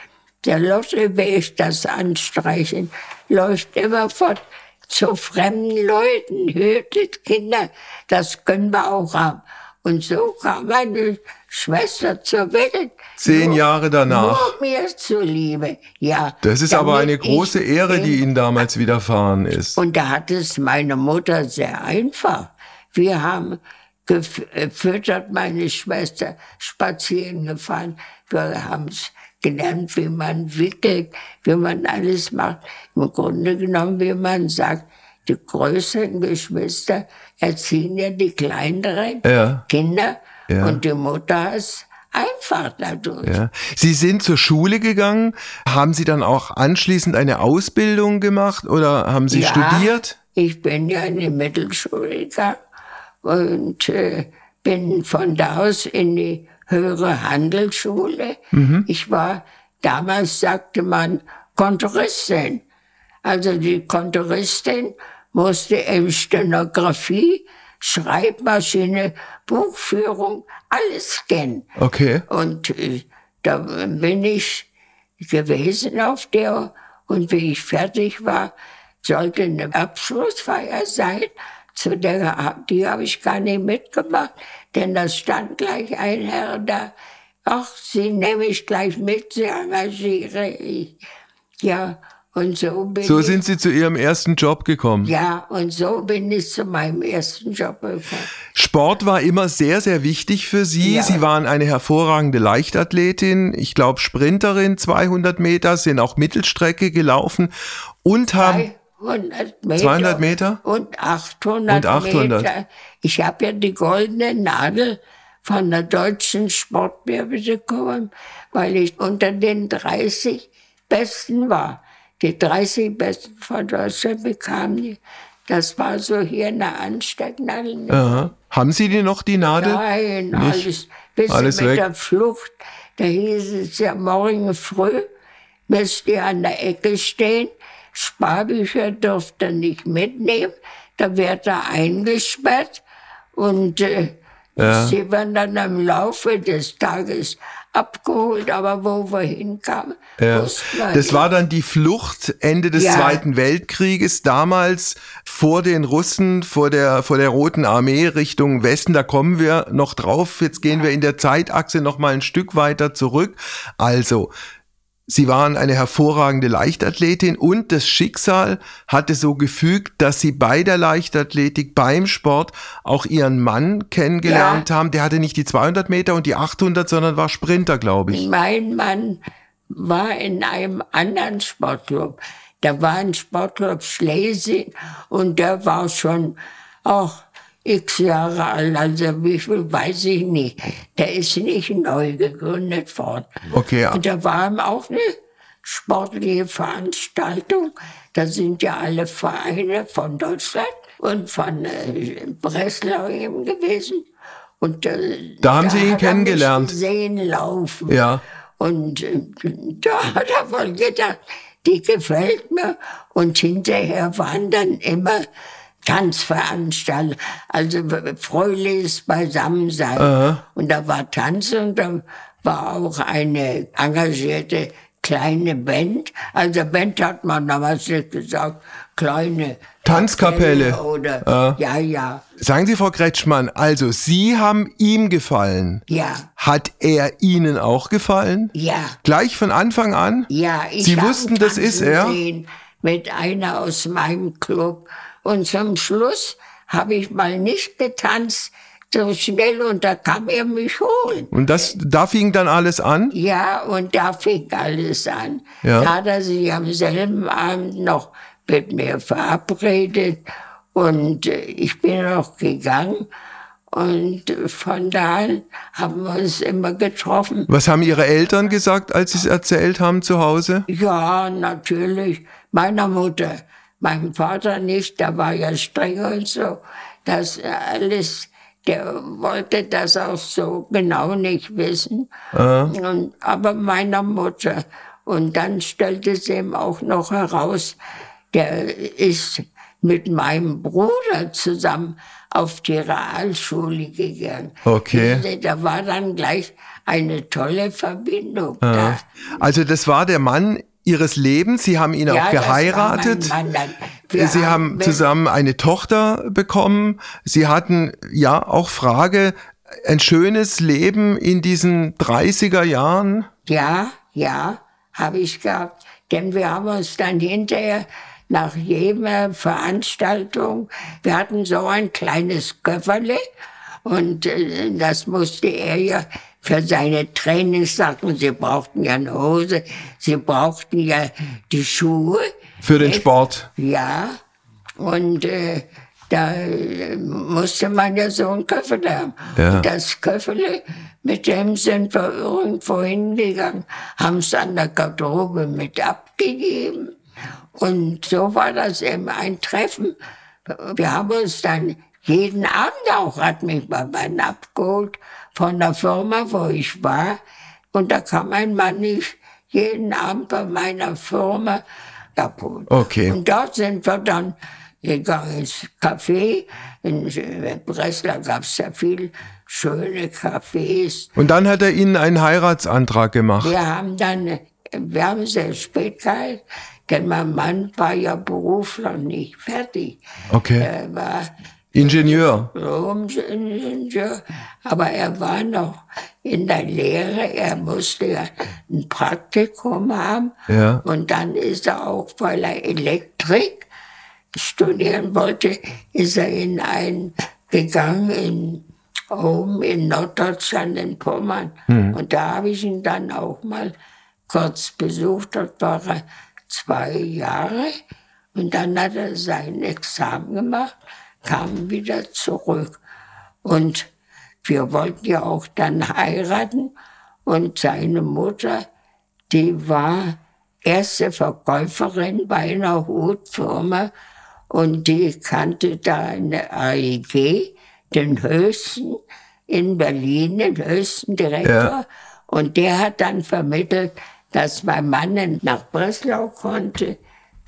der 0.44 0.58
Lotteweg, 0.58 1.56
das 1.56 1.86
Anstreichen, 1.86 2.90
läuft 3.28 3.76
immer 3.76 4.08
fort 4.10 4.42
zu 4.88 5.14
fremden 5.14 5.86
Leuten, 5.86 6.48
hütet 6.48 7.24
Kinder, 7.24 7.70
das 8.08 8.44
können 8.44 8.70
wir 8.70 8.92
auch 8.92 9.14
haben. 9.14 9.42
Und 9.82 10.02
so 10.02 10.34
kam 10.42 10.66
meine 10.66 11.18
Schwester 11.52 12.22
zur 12.22 12.52
Welt. 12.52 12.92
Zehn 13.16 13.48
nur, 13.48 13.58
Jahre 13.58 13.90
danach. 13.90 14.38
Nur 14.38 14.60
mir 14.60 14.86
zuliebe, 14.96 15.78
ja. 15.98 16.36
Das 16.42 16.62
ist 16.62 16.72
aber 16.72 16.98
eine 16.98 17.18
große 17.18 17.58
Ehre, 17.58 17.98
die 17.98 18.20
Ihnen 18.20 18.36
damals 18.36 18.78
widerfahren 18.78 19.46
ist. 19.46 19.76
Und 19.76 19.96
da 19.96 20.10
hat 20.10 20.30
es 20.30 20.58
meine 20.58 20.94
Mutter 20.94 21.44
sehr 21.46 21.82
einfach. 21.82 22.50
Wir 22.92 23.20
haben 23.20 23.58
gefüttert, 24.06 25.32
meine 25.32 25.68
Schwester 25.68 26.36
spazieren 26.58 27.46
gefahren. 27.46 27.98
Wir 28.28 28.68
haben 28.68 28.86
es 28.86 29.10
gelernt, 29.42 29.96
wie 29.96 30.08
man 30.08 30.56
wickelt, 30.56 31.12
wie 31.42 31.56
man 31.56 31.84
alles 31.84 32.30
macht. 32.30 32.58
Im 32.94 33.10
Grunde 33.10 33.56
genommen, 33.56 33.98
wie 33.98 34.14
man 34.14 34.48
sagt, 34.48 34.84
die 35.26 35.36
größeren 35.36 36.20
Geschwister 36.20 37.08
erziehen 37.40 37.98
ja 37.98 38.10
die 38.10 38.30
kleineren 38.30 39.20
ja. 39.24 39.64
Kinder 39.68 40.20
ja. 40.50 40.66
und 40.66 40.84
die 40.84 40.92
Mutter 40.92 41.54
ist 41.54 41.86
einfach 42.12 42.72
dadurch. 42.78 43.26
Ja. 43.26 43.50
Sie 43.76 43.94
sind 43.94 44.22
zur 44.22 44.36
Schule 44.36 44.80
gegangen. 44.80 45.34
Haben 45.68 45.94
Sie 45.94 46.04
dann 46.04 46.22
auch 46.22 46.50
anschließend 46.50 47.16
eine 47.16 47.40
Ausbildung 47.40 48.20
gemacht 48.20 48.64
oder 48.64 49.12
haben 49.12 49.28
Sie 49.28 49.40
ja, 49.40 49.48
studiert? 49.48 50.18
Ich 50.34 50.62
bin 50.62 50.88
ja 50.88 51.02
in 51.04 51.18
die 51.18 51.30
Mittelschule 51.30 52.26
gegangen 52.26 52.56
und 53.22 53.88
äh, 53.88 54.26
bin 54.62 55.04
von 55.04 55.34
da 55.34 55.58
aus 55.58 55.86
in 55.86 56.16
die 56.16 56.48
höhere 56.66 57.28
Handelsschule. 57.28 58.36
Mhm. 58.50 58.84
Ich 58.86 59.10
war, 59.10 59.44
damals 59.82 60.40
sagte 60.40 60.82
man, 60.82 61.22
Kontoristin. 61.56 62.62
Also 63.22 63.58
die 63.58 63.84
Kontoristin 63.84 64.94
musste 65.32 65.76
in 65.76 66.10
Stenografie, 66.10 67.44
Schreibmaschine, 67.80 69.14
Buchführung, 69.46 70.44
alles 70.68 71.24
kennen. 71.28 71.66
Okay. 71.78 72.22
Und 72.28 72.70
äh, 72.78 73.02
da 73.42 73.58
bin 73.58 74.24
ich 74.24 74.70
gewesen 75.18 76.00
auf 76.00 76.26
der 76.26 76.74
und 77.06 77.32
wie 77.32 77.52
ich 77.52 77.62
fertig 77.62 78.24
war, 78.24 78.54
sollte 79.02 79.42
eine 79.42 79.74
Abschlussfeier 79.74 80.86
sein. 80.86 81.24
Zu 81.74 81.96
der, 81.96 82.62
die 82.68 82.86
habe 82.86 83.04
ich 83.04 83.22
gar 83.22 83.40
nicht 83.40 83.60
mitgemacht, 83.60 84.34
denn 84.74 84.94
da 84.94 85.08
stand 85.08 85.58
gleich 85.58 85.98
ein 85.98 86.22
Herr 86.22 86.58
da. 86.58 86.92
Ach, 87.44 87.74
Sie 87.74 88.10
nehme 88.10 88.44
ich 88.44 88.66
gleich 88.66 88.98
mit, 88.98 89.32
Sie 89.32 89.44
engagiere 89.44 90.48
ich. 90.50 90.98
Ja, 91.60 92.00
und 92.32 92.56
so 92.56 92.84
bin 92.84 93.02
So 93.02 93.22
sind 93.22 93.44
Sie 93.44 93.58
zu 93.58 93.70
Ihrem 93.70 93.96
ersten 93.96 94.36
Job 94.36 94.64
gekommen. 94.64 95.04
Ja, 95.06 95.46
und 95.48 95.72
so 95.72 96.02
bin 96.02 96.30
ich 96.30 96.50
zu 96.50 96.64
meinem 96.64 97.02
ersten 97.02 97.52
Job 97.52 97.80
gekommen. 97.80 98.04
Sport 98.54 99.04
war 99.04 99.20
immer 99.20 99.48
sehr, 99.48 99.80
sehr 99.80 100.04
wichtig 100.04 100.46
für 100.46 100.64
Sie. 100.64 100.94
Ja. 100.94 101.02
Sie 101.02 101.20
waren 101.20 101.46
eine 101.46 101.64
hervorragende 101.64 102.38
Leichtathletin, 102.38 103.52
ich 103.56 103.74
glaube 103.74 103.98
Sprinterin, 103.98 104.78
200 104.78 105.40
Meter, 105.40 105.76
sind 105.76 105.98
auch 105.98 106.16
Mittelstrecke 106.16 106.92
gelaufen 106.92 107.52
und 108.04 108.34
haben 108.34 108.74
200 109.00 109.64
Meter. 109.64 109.82
200 109.82 110.20
Meter? 110.20 110.60
Und 110.62 111.00
800, 111.00 111.76
Und 111.78 111.86
800. 111.86 112.42
Meter. 112.42 112.68
Ich 113.02 113.20
habe 113.20 113.46
ja 113.46 113.52
die 113.52 113.74
goldene 113.74 114.34
Nadel 114.34 115.00
von 115.42 115.68
der 115.68 115.82
deutschen 115.82 116.48
Sportbörse 116.48 117.58
bekommen, 117.58 118.12
weil 118.52 118.76
ich 118.76 119.00
unter 119.00 119.32
den 119.32 119.68
30 119.68 120.48
Besten 120.88 121.50
war. 121.50 121.82
Die 122.22 122.38
30 122.38 122.96
Besten 122.98 123.36
von 123.36 123.66
Deutschland 123.66 124.22
bekamen 124.22 124.76
die. 124.76 124.98
Das 125.46 125.78
war 125.78 125.98
so 125.98 126.20
hier 126.20 126.48
eine 126.48 126.78
Anstecknadel. 126.78 127.90
Aha. 127.90 128.30
Haben 128.50 128.72
Sie 128.72 128.88
die 128.88 129.02
noch, 129.02 129.22
die 129.22 129.36
Nadel? 129.36 129.72
Nein, 129.72 130.34
alles, 130.34 130.86
bis 131.14 131.30
Alles 131.30 131.60
mit 131.60 131.70
weg. 131.70 131.76
der 131.76 131.94
Flucht, 131.94 132.52
da 132.96 133.04
hieß 133.04 133.52
es 133.52 133.78
ja 133.78 133.94
morgen 133.94 134.54
früh, 134.54 135.02
müsst 135.68 136.06
ihr 136.06 136.24
an 136.24 136.42
der 136.42 136.64
Ecke 136.64 136.96
stehen, 136.98 137.48
Sparbücher 137.92 138.90
dürft 138.92 139.42
ihr 139.42 139.50
nicht 139.50 139.86
mitnehmen, 139.86 140.52
da 140.96 141.16
wird 141.16 141.46
er 141.46 141.68
eingesperrt 141.68 142.82
und 143.32 143.80
äh, 143.80 144.14
sie 144.86 145.10
werden 145.10 145.34
dann 145.34 145.56
im 145.56 145.86
Laufe 145.86 146.38
des 146.38 146.76
Tages 146.76 147.36
abgeholt, 147.72 148.50
aber 148.50 148.84
wo 148.84 149.12
wir 149.12 149.20
hinkamen, 149.20 149.94
Ja. 150.18 150.44
Das 150.92 151.12
war 151.12 151.28
dann 151.28 151.48
die 151.48 151.62
Flucht 151.62 152.34
Ende 152.40 152.70
des 152.70 152.82
Ja. 152.82 152.94
Zweiten 152.94 153.36
Weltkrieges, 153.36 154.22
damals 154.22 154.96
vor 155.24 155.62
den 155.62 155.84
Russen, 155.84 156.42
vor 156.42 156.70
der, 156.70 157.02
vor 157.04 157.16
der 157.16 157.28
Roten 157.28 157.64
Armee 157.64 158.08
Richtung 158.08 158.64
Westen. 158.64 158.92
Da 158.92 159.04
kommen 159.04 159.38
wir 159.38 159.66
noch 159.70 159.94
drauf. 159.94 160.40
Jetzt 160.40 160.62
gehen 160.62 160.82
wir 160.82 160.90
in 160.90 161.00
der 161.00 161.16
Zeitachse 161.16 161.80
noch 161.80 161.98
mal 161.98 162.12
ein 162.12 162.22
Stück 162.22 162.56
weiter 162.56 162.92
zurück. 162.92 163.36
Also, 163.78 164.32
Sie 165.12 165.26
waren 165.26 165.56
eine 165.56 165.74
hervorragende 165.74 166.46
Leichtathletin 166.46 167.36
und 167.36 167.72
das 167.72 167.88
Schicksal 167.88 168.60
hatte 168.86 169.16
so 169.16 169.34
gefügt, 169.34 169.94
dass 169.98 170.20
Sie 170.20 170.30
bei 170.30 170.62
der 170.62 170.78
Leichtathletik, 170.78 171.74
beim 171.74 172.06
Sport 172.06 172.52
auch 172.84 173.06
Ihren 173.06 173.40
Mann 173.40 173.90
kennengelernt 173.90 174.70
haben. 174.70 174.92
Der 174.92 175.02
hatte 175.02 175.18
nicht 175.18 175.36
die 175.36 175.44
200 175.44 175.90
Meter 175.90 176.14
und 176.14 176.26
die 176.26 176.36
800, 176.36 176.88
sondern 176.88 177.16
war 177.16 177.28
Sprinter, 177.28 177.78
glaube 177.78 178.12
ich. 178.12 178.28
Mein 178.28 178.76
Mann 178.76 179.18
war 179.68 180.16
in 180.16 180.44
einem 180.44 180.80
anderen 180.92 181.40
Sportclub. 181.40 182.20
Da 182.60 182.80
war 182.80 182.98
ein 182.98 183.12
Sportclub 183.12 183.82
Schlesien 183.82 184.72
und 185.08 185.40
der 185.40 185.66
war 185.66 185.88
schon 185.88 186.36
auch 186.84 187.24
x 187.70 187.98
Jahre 187.98 188.44
alt, 188.44 188.76
also 188.76 189.22
wie 189.24 189.38
viel 189.38 189.70
weiß 189.70 190.04
ich 190.06 190.22
nicht. 190.24 190.60
Der 190.98 191.14
ist 191.14 191.36
nicht 191.36 191.70
neu 191.70 192.12
gegründet 192.16 192.96
worden. 192.98 193.24
Okay, 193.52 193.82
ja. 193.82 193.92
Und 193.94 194.04
da 194.06 194.22
war 194.24 194.48
ihm 194.50 194.60
auch 194.60 194.88
eine 194.90 194.98
sportliche 195.62 196.46
Veranstaltung. 196.46 197.72
Da 198.12 198.26
sind 198.26 198.62
ja 198.62 198.78
alle 198.78 199.06
Vereine 199.06 199.86
von 199.86 200.18
Deutschland 200.18 200.66
und 200.98 201.30
von 201.30 201.64
äh, 201.64 202.26
Breslau 202.40 203.08
eben 203.08 203.44
gewesen. 203.44 204.04
Und 204.58 204.84
äh, 204.84 205.36
Da 205.40 205.54
haben 205.54 205.70
Sie 205.70 205.78
ihn 205.78 205.92
er 205.92 205.96
kennengelernt. 205.96 206.68
gesehen 206.68 207.16
laufen. 207.18 207.92
Ja. 207.92 208.20
Und 208.58 209.02
äh, 209.02 209.20
da 209.80 210.14
hat 210.14 210.26
er 210.28 210.50
wohl 210.52 210.72
gedacht, 210.72 211.18
die 211.66 211.80
gefällt 211.80 212.50
mir. 212.50 212.76
Und 213.14 213.38
hinterher 213.38 214.16
waren 214.18 214.50
dann 214.50 214.78
immer 214.78 215.20
Tanzveranstaltungen, 215.84 217.16
also 217.48 217.78
fröhliches 218.16 219.02
Beisammensein. 219.02 220.38
Und 220.54 220.70
da 220.70 220.86
war 220.86 221.10
Tanz 221.10 221.52
und 221.52 221.76
da 221.78 222.00
war 222.42 222.76
auch 222.76 222.98
eine 222.98 223.68
engagierte 223.76 224.72
kleine 225.02 225.54
Band. 225.54 226.12
Also 226.34 226.64
Band 226.64 227.00
hat 227.02 227.24
man 227.24 227.48
damals 227.48 227.88
nicht 227.88 228.10
gesagt, 228.10 228.62
kleine 228.96 229.56
Tanzkapelle. 229.84 230.70
Kapelle 230.70 230.82
Oder, 230.82 231.56
ja, 231.58 231.78
ja, 231.78 232.22
Sagen 232.36 232.66
Sie, 232.66 232.76
Frau 232.76 232.90
Kretschmann, 232.90 233.48
also 233.48 233.90
Sie 233.92 234.36
haben 234.36 234.72
ihm 234.78 235.08
gefallen. 235.08 235.82
ja, 235.88 236.14
Hat 236.36 236.72
er 236.80 237.22
Ihnen 237.22 237.58
auch 237.58 237.88
gefallen? 237.88 238.50
ja. 238.52 238.76
Gleich 239.02 239.36
von 239.36 239.50
Anfang 239.50 239.94
an? 239.94 240.26
Ja, 240.28 240.64
ich 240.70 240.84
Sie 240.84 241.00
wussten, 241.00 241.36
das 241.36 241.56
ist 241.58 241.80
er? 241.80 242.08
Mit 242.82 243.12
einer 243.12 243.60
aus 243.60 243.86
meinem 243.86 244.38
Club. 244.38 244.88
Und 245.22 245.46
zum 245.46 245.76
Schluss 245.76 246.36
habe 246.68 246.94
ich 246.94 247.10
mal 247.10 247.38
nicht 247.38 247.78
getanzt, 247.78 248.52
so 248.92 249.14
schnell, 249.14 249.62
und 249.62 249.84
da 249.84 249.94
kam 249.94 250.28
er 250.28 250.44
mich 250.44 250.80
holen. 250.80 251.26
Und 251.30 251.48
das, 251.48 251.76
da 251.78 252.06
fing 252.06 252.32
dann 252.32 252.48
alles 252.48 252.80
an? 252.80 253.10
Ja, 253.12 253.62
und 253.62 253.94
da 253.94 254.12
fing 254.12 254.48
alles 254.50 255.06
an. 255.06 255.42
Ja. 255.62 255.82
Da 255.82 255.94
hat 255.96 256.06
er 256.06 256.22
sich 256.22 256.52
am 256.52 256.72
selben 256.72 257.28
Abend 257.28 257.78
noch 257.78 258.10
mit 258.48 258.72
mir 258.72 258.98
verabredet 258.98 260.18
und 260.72 261.26
äh, 261.26 261.40
ich 261.40 261.80
bin 261.80 262.04
auch 262.04 262.36
gegangen. 262.36 263.06
Und 263.72 264.24
von 264.46 264.90
da 264.90 265.18
an 265.18 265.42
haben 265.74 266.02
wir 266.02 266.16
uns 266.16 266.40
immer 266.40 266.74
getroffen. 266.74 267.44
Was 267.48 267.68
haben 267.68 267.82
Ihre 267.82 268.04
Eltern 268.04 268.48
gesagt, 268.48 268.92
als 268.92 269.12
Sie 269.12 269.18
es 269.18 269.26
erzählt 269.26 269.78
haben 269.78 270.02
zu 270.02 270.18
Hause? 270.18 270.64
Ja, 270.66 271.30
natürlich. 271.30 272.26
Meiner 272.50 272.88
Mutter. 272.88 273.36
Meinem 273.80 274.14
Vater 274.14 274.58
nicht, 274.58 275.00
der 275.00 275.16
war 275.16 275.32
ja 275.32 275.56
streng 275.56 276.04
und 276.04 276.28
so. 276.28 276.58
Das 277.04 277.40
alles, 277.42 278.28
der 278.66 279.02
wollte 279.02 279.64
das 279.64 279.96
auch 279.96 280.18
so 280.18 280.68
genau 280.70 281.14
nicht 281.14 281.56
wissen. 281.56 282.08
Und, 282.32 283.14
aber 283.20 283.54
meiner 283.54 284.02
Mutter. 284.02 284.64
Und 285.04 285.36
dann 285.36 285.60
stellte 285.60 286.12
es 286.12 286.28
ihm 286.28 286.54
auch 286.54 286.82
noch 286.82 287.10
heraus, 287.10 287.76
der 288.34 288.76
ist 288.98 289.42
mit 289.82 290.08
meinem 290.08 290.62
Bruder 290.62 291.32
zusammen 291.32 291.98
auf 292.30 292.60
die 292.60 292.78
Realschule 292.78 293.90
gegangen. 293.90 294.52
Okay. 294.64 295.18
Sie, 295.22 295.40
Da 295.40 295.62
war 295.62 295.82
dann 295.82 296.14
gleich 296.14 296.52
eine 296.84 297.28
tolle 297.28 297.70
Verbindung 297.70 298.58
da. 298.60 298.98
Also 299.40 299.64
das 299.64 299.88
war 299.88 300.06
der 300.06 300.18
Mann 300.18 300.62
Ihres 300.84 301.16
Lebens. 301.16 301.62
Sie 301.64 301.78
haben 301.78 301.94
ihn 301.94 302.08
Ja, 302.08 302.26
auch 302.26 302.30
geheiratet. 302.30 303.28
mein 303.28 303.52
dann. 303.52 303.74
Wir 304.08 304.28
Sie 304.28 304.44
haben 304.46 304.78
wir- 304.78 304.84
zusammen 304.84 305.28
eine 305.28 305.56
Tochter 305.56 306.24
bekommen. 306.30 307.00
Sie 307.24 307.46
hatten, 307.46 307.92
ja, 308.12 308.46
auch 308.46 308.68
Frage, 308.70 309.34
ein 309.86 310.00
schönes 310.00 310.58
Leben 310.60 311.16
in 311.16 311.42
diesen 311.42 311.96
30er 311.98 312.62
Jahren. 312.64 313.24
Ja, 313.48 313.90
ja, 314.12 314.58
habe 314.92 315.18
ich 315.18 315.40
gehabt. 315.40 315.84
Denn 316.10 316.34
wir 316.34 316.50
haben 316.50 316.66
uns 316.66 316.96
dann 316.96 317.20
hinterher 317.20 317.86
nach 318.28 318.56
jeder 318.56 319.32
Veranstaltung, 319.32 320.68
wir 321.02 321.16
hatten 321.16 321.44
so 321.44 321.66
ein 321.66 321.92
kleines 321.92 322.62
Köfferle 322.62 323.18
und 323.82 324.26
äh, 324.26 324.70
das 324.76 325.06
musste 325.06 325.46
er 325.48 325.76
ja 325.76 326.04
für 326.40 326.62
seine 326.62 327.12
Trainingssachen, 327.12 328.16
sie 328.16 328.30
brauchten 328.30 328.84
ja 328.84 328.94
eine 328.94 329.12
Hose, 329.12 329.62
sie 329.98 330.16
brauchten 330.16 330.80
ja 330.80 331.10
die 331.52 331.64
Schuhe. 331.64 332.18
Für 332.60 332.78
den? 332.78 332.92
Sport. 332.92 333.50
Ja, 333.56 334.10
und 334.76 335.24
äh, 335.24 335.62
da 336.08 336.32
äh, 336.32 336.96
musste 336.96 337.68
man 337.68 337.96
ja 337.96 338.10
so 338.10 338.30
ein 338.30 338.46
Köffel 338.46 338.80
haben. 338.88 339.12
Ja. 339.36 339.56
Und 339.56 339.66
das 339.66 340.00
Köffel, 340.00 340.62
mit 341.02 341.26
dem 341.26 341.56
sind 341.56 341.94
wir 341.94 342.12
irgendwo 342.12 342.82
hingegangen, 342.82 343.64
haben 343.96 344.18
es 344.18 344.34
an 344.34 344.56
der 344.56 344.68
Garderobe 344.68 345.46
mit 345.46 345.80
abgegeben. 345.84 346.96
Und 347.52 348.04
so 348.06 348.34
war 348.34 348.52
das 348.52 348.80
eben 348.82 349.08
ein 349.08 349.40
Treffen. 349.40 349.94
Wir 350.74 350.92
haben 350.92 351.10
uns 351.10 351.42
dann 351.42 351.76
jeden 352.02 352.46
Abend 352.46 352.96
auch, 352.96 353.18
hat 353.18 353.42
mich 353.42 353.68
mein 353.68 353.90
Mann 353.90 354.18
abgeholt 354.20 354.98
von 355.34 355.58
der 355.58 355.74
Firma, 355.74 356.24
wo 356.26 356.48
ich 356.48 356.82
war. 356.82 357.18
Und 357.72 357.90
da 357.92 358.00
kam 358.00 358.30
mein 358.30 358.54
Mann 358.54 358.80
nicht 358.80 359.16
jeden 359.48 359.92
Abend 359.92 360.28
bei 360.28 360.44
meiner 360.44 360.96
Firma 360.96 361.62
abholen. 362.16 362.66
Okay. 362.68 363.10
Und 363.10 363.28
dort 363.28 363.54
sind 363.54 363.86
wir 363.86 363.98
dann 363.98 364.34
gegangen 364.82 365.38
ins 365.38 365.66
Café. 365.80 366.46
In 366.82 367.04
Breslau 367.64 368.20
gab 368.20 368.42
es 368.42 368.56
ja 368.58 368.70
viele 368.72 369.10
schöne 369.46 370.06
Cafés. 370.06 371.08
Und 371.14 371.28
dann 371.28 371.46
hat 371.48 371.62
er 371.62 371.72
Ihnen 371.72 371.96
einen 371.96 372.20
Heiratsantrag 372.20 373.12
gemacht? 373.12 373.50
Wir 373.50 373.66
haben 373.66 373.96
dann, 373.96 374.38
wir 374.72 375.06
haben 375.06 375.26
sehr 375.26 375.52
spät 375.54 376.02
geheiratet, 376.02 376.44
denn 376.88 377.06
mein 377.08 377.34
Mann 377.34 377.72
war 377.76 377.94
ja 377.94 378.16
beruflich 378.16 378.96
nicht 378.98 379.36
fertig. 379.36 379.98
Okay. 380.30 380.60
Er 380.60 380.94
war 380.94 381.22
Ingenieur. 381.72 382.50
Ingenieur, 382.54 384.22
aber 384.64 384.90
er 384.90 385.20
war 385.20 385.44
noch 385.44 385.84
in 386.22 386.48
der 386.48 386.64
Lehre. 386.64 387.32
Er 387.32 387.54
musste 387.54 388.06
ja 388.06 388.24
ein 388.68 388.88
Praktikum 388.88 389.96
haben. 389.96 390.32
Ja. 390.48 390.82
Und 390.84 391.10
dann 391.10 391.36
ist 391.36 391.68
er 391.68 391.86
auch, 391.86 392.08
weil 392.18 392.42
er 392.42 392.64
Elektrik 392.64 393.68
studieren 394.36 395.14
wollte, 395.14 395.58
ist 395.92 396.16
er 396.16 396.28
in 396.28 396.60
ein 396.60 397.14
gegangen 397.50 398.10
in 398.10 398.64
oben 399.08 399.62
in 399.62 399.88
Norddeutschland 399.88 400.76
in 400.76 400.98
Pommern. 400.98 401.52
Hm. 401.66 401.94
Und 401.94 402.12
da 402.12 402.36
habe 402.36 402.50
ich 402.50 402.64
ihn 402.64 402.82
dann 402.82 403.10
auch 403.12 403.42
mal 403.42 403.72
kurz 404.28 404.72
besucht. 404.72 405.36
Dort 405.36 405.60
war 405.60 405.84
er 405.86 406.02
zwei 406.48 406.92
Jahre. 406.92 407.66
Und 408.34 408.54
dann 408.54 408.78
hat 408.78 408.94
er 408.94 409.16
sein 409.16 409.62
Examen 409.62 410.34
gemacht 410.34 410.76
kamen 411.22 411.70
wieder 411.70 412.10
zurück. 412.12 412.80
Und 413.42 413.86
wir 414.44 414.72
wollten 414.72 415.06
ja 415.06 415.22
auch 415.22 415.46
dann 415.46 415.88
heiraten. 415.88 416.76
Und 417.24 417.58
seine 417.58 418.02
Mutter, 418.02 418.66
die 419.32 419.68
war 419.68 420.18
erste 420.62 421.12
Verkäuferin 421.12 422.26
bei 422.26 422.54
einer 422.54 422.86
Hutfirma 422.86 423.92
und 424.48 424.88
die 424.88 425.18
kannte 425.20 425.76
da 425.76 425.98
eine 425.98 426.52
AEG, 426.52 427.54
den 427.94 428.22
höchsten 428.22 428.96
in 429.46 429.78
Berlin, 429.78 430.38
den 430.38 430.56
höchsten 430.56 431.16
Direktor. 431.16 431.54
Ja. 431.54 431.86
Und 432.26 432.56
der 432.56 432.78
hat 432.78 433.00
dann 433.00 433.22
vermittelt, 433.22 433.92
dass 434.32 434.62
mein 434.62 434.88
Mann 434.88 435.40
nach 435.42 435.70
Breslau 435.70 436.28
konnte 436.28 436.98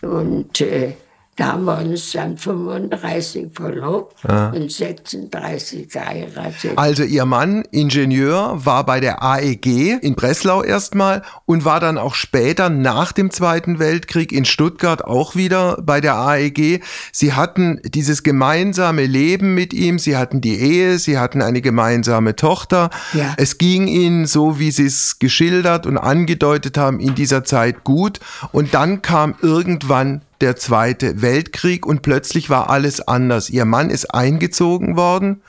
und 0.02 0.60
äh, 0.60 0.94
da 1.42 1.54
haben 1.54 1.64
wir 1.64 1.78
uns 1.78 2.12
dann 2.12 2.38
35 2.38 3.48
verlobt 3.52 4.14
ja. 4.28 4.50
und 4.50 4.70
36 4.70 5.88
geheiratet. 5.88 6.70
Also 6.76 7.02
Ihr 7.02 7.24
Mann, 7.24 7.64
Ingenieur, 7.72 8.64
war 8.64 8.86
bei 8.86 9.00
der 9.00 9.24
AEG 9.24 9.98
in 10.02 10.14
Breslau 10.14 10.62
erstmal 10.62 11.22
und 11.44 11.64
war 11.64 11.80
dann 11.80 11.98
auch 11.98 12.14
später 12.14 12.70
nach 12.70 13.10
dem 13.10 13.32
Zweiten 13.32 13.80
Weltkrieg 13.80 14.30
in 14.30 14.44
Stuttgart 14.44 15.02
auch 15.02 15.34
wieder 15.34 15.78
bei 15.82 16.00
der 16.00 16.14
AEG. 16.14 16.80
Sie 17.10 17.32
hatten 17.32 17.80
dieses 17.86 18.22
gemeinsame 18.22 19.04
Leben 19.04 19.52
mit 19.52 19.72
ihm, 19.72 19.98
Sie 19.98 20.16
hatten 20.16 20.40
die 20.40 20.60
Ehe, 20.60 20.98
Sie 20.98 21.18
hatten 21.18 21.42
eine 21.42 21.60
gemeinsame 21.60 22.36
Tochter. 22.36 22.90
Ja. 23.14 23.34
Es 23.36 23.58
ging 23.58 23.88
Ihnen 23.88 24.26
so, 24.26 24.60
wie 24.60 24.70
Sie 24.70 24.86
es 24.86 25.18
geschildert 25.18 25.86
und 25.86 25.98
angedeutet 25.98 26.78
haben, 26.78 27.00
in 27.00 27.16
dieser 27.16 27.42
Zeit 27.42 27.82
gut. 27.82 28.20
Und 28.52 28.74
dann 28.74 29.02
kam 29.02 29.34
irgendwann 29.42 30.20
der 30.42 30.56
Zweite 30.56 31.22
Weltkrieg 31.22 31.86
und 31.86 32.02
plötzlich 32.02 32.50
war 32.50 32.68
alles 32.68 33.00
anders. 33.00 33.48
Ihr 33.48 33.64
Mann 33.64 33.90
ist 33.90 34.12
eingezogen 34.12 34.96
worden 34.96 35.42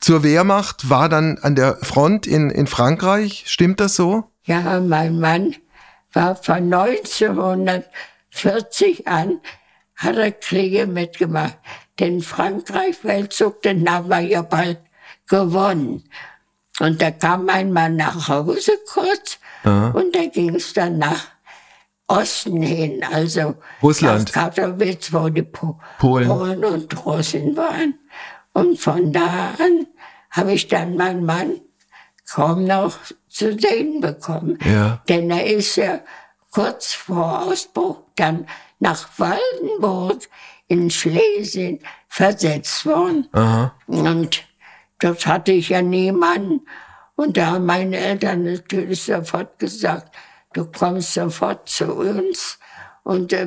zur 0.00 0.22
Wehrmacht, 0.22 0.88
war 0.88 1.10
dann 1.10 1.38
an 1.38 1.54
der 1.54 1.76
Front 1.82 2.26
in, 2.26 2.50
in 2.50 2.66
Frankreich. 2.66 3.44
Stimmt 3.46 3.80
das 3.80 3.94
so? 3.94 4.24
Ja, 4.44 4.80
mein 4.80 5.20
Mann 5.20 5.54
war 6.12 6.34
von 6.36 6.72
1940 6.72 9.06
an, 9.06 9.40
hat 9.94 10.16
er 10.16 10.32
Kriege 10.32 10.86
mitgemacht. 10.86 11.58
Den 12.00 12.22
Frankreich-Feldzug, 12.22 13.62
den 13.62 13.88
haben 13.88 14.08
wir 14.08 14.18
ja 14.20 14.42
bald 14.42 14.80
gewonnen. 15.28 16.02
Und 16.80 17.00
da 17.02 17.10
kam 17.10 17.44
mein 17.44 17.72
Mann 17.72 17.96
nach 17.96 18.28
Hause 18.28 18.72
kurz 18.90 19.38
Aha. 19.64 19.90
und 19.90 20.16
da 20.16 20.24
ging 20.24 20.54
es 20.54 20.72
dann 20.72 20.96
nach 20.96 21.26
Osten 22.10 22.60
hin, 22.60 23.04
also 23.12 23.54
Russland. 23.82 24.34
nach 24.34 24.54
Katowice, 24.54 25.12
wo 25.12 25.28
die 25.28 25.42
po 25.42 25.78
Polen. 25.98 26.28
Polen 26.28 26.64
und 26.64 27.06
Russen 27.06 27.56
waren. 27.56 27.94
Und 28.52 28.80
von 28.80 29.12
da 29.12 29.54
an 29.58 29.86
habe 30.30 30.52
ich 30.52 30.66
dann 30.66 30.96
meinen 30.96 31.24
Mann 31.24 31.60
kaum 32.28 32.64
noch 32.64 32.98
zu 33.28 33.56
sehen 33.58 34.00
bekommen. 34.00 34.58
Ja. 34.64 35.00
Denn 35.08 35.30
er 35.30 35.46
ist 35.46 35.76
ja 35.76 36.00
kurz 36.50 36.92
vor 36.92 37.42
Ausbruch 37.42 38.02
dann 38.16 38.46
nach 38.80 39.08
Waldenburg 39.18 40.28
in 40.66 40.90
Schlesien 40.90 41.78
versetzt 42.08 42.86
worden. 42.86 43.28
Aha. 43.32 43.72
Und 43.86 44.44
dort 44.98 45.26
hatte 45.26 45.52
ich 45.52 45.68
ja 45.68 45.80
niemanden. 45.80 46.62
Und 47.14 47.36
da 47.36 47.46
haben 47.52 47.66
meine 47.66 47.96
Eltern 47.96 48.44
natürlich 48.44 49.02
sofort 49.02 49.58
gesagt, 49.58 50.14
du 50.52 50.66
kommst 50.66 51.14
sofort 51.14 51.68
zu 51.68 51.94
uns. 51.94 52.58
Und 53.02 53.32
äh, 53.32 53.46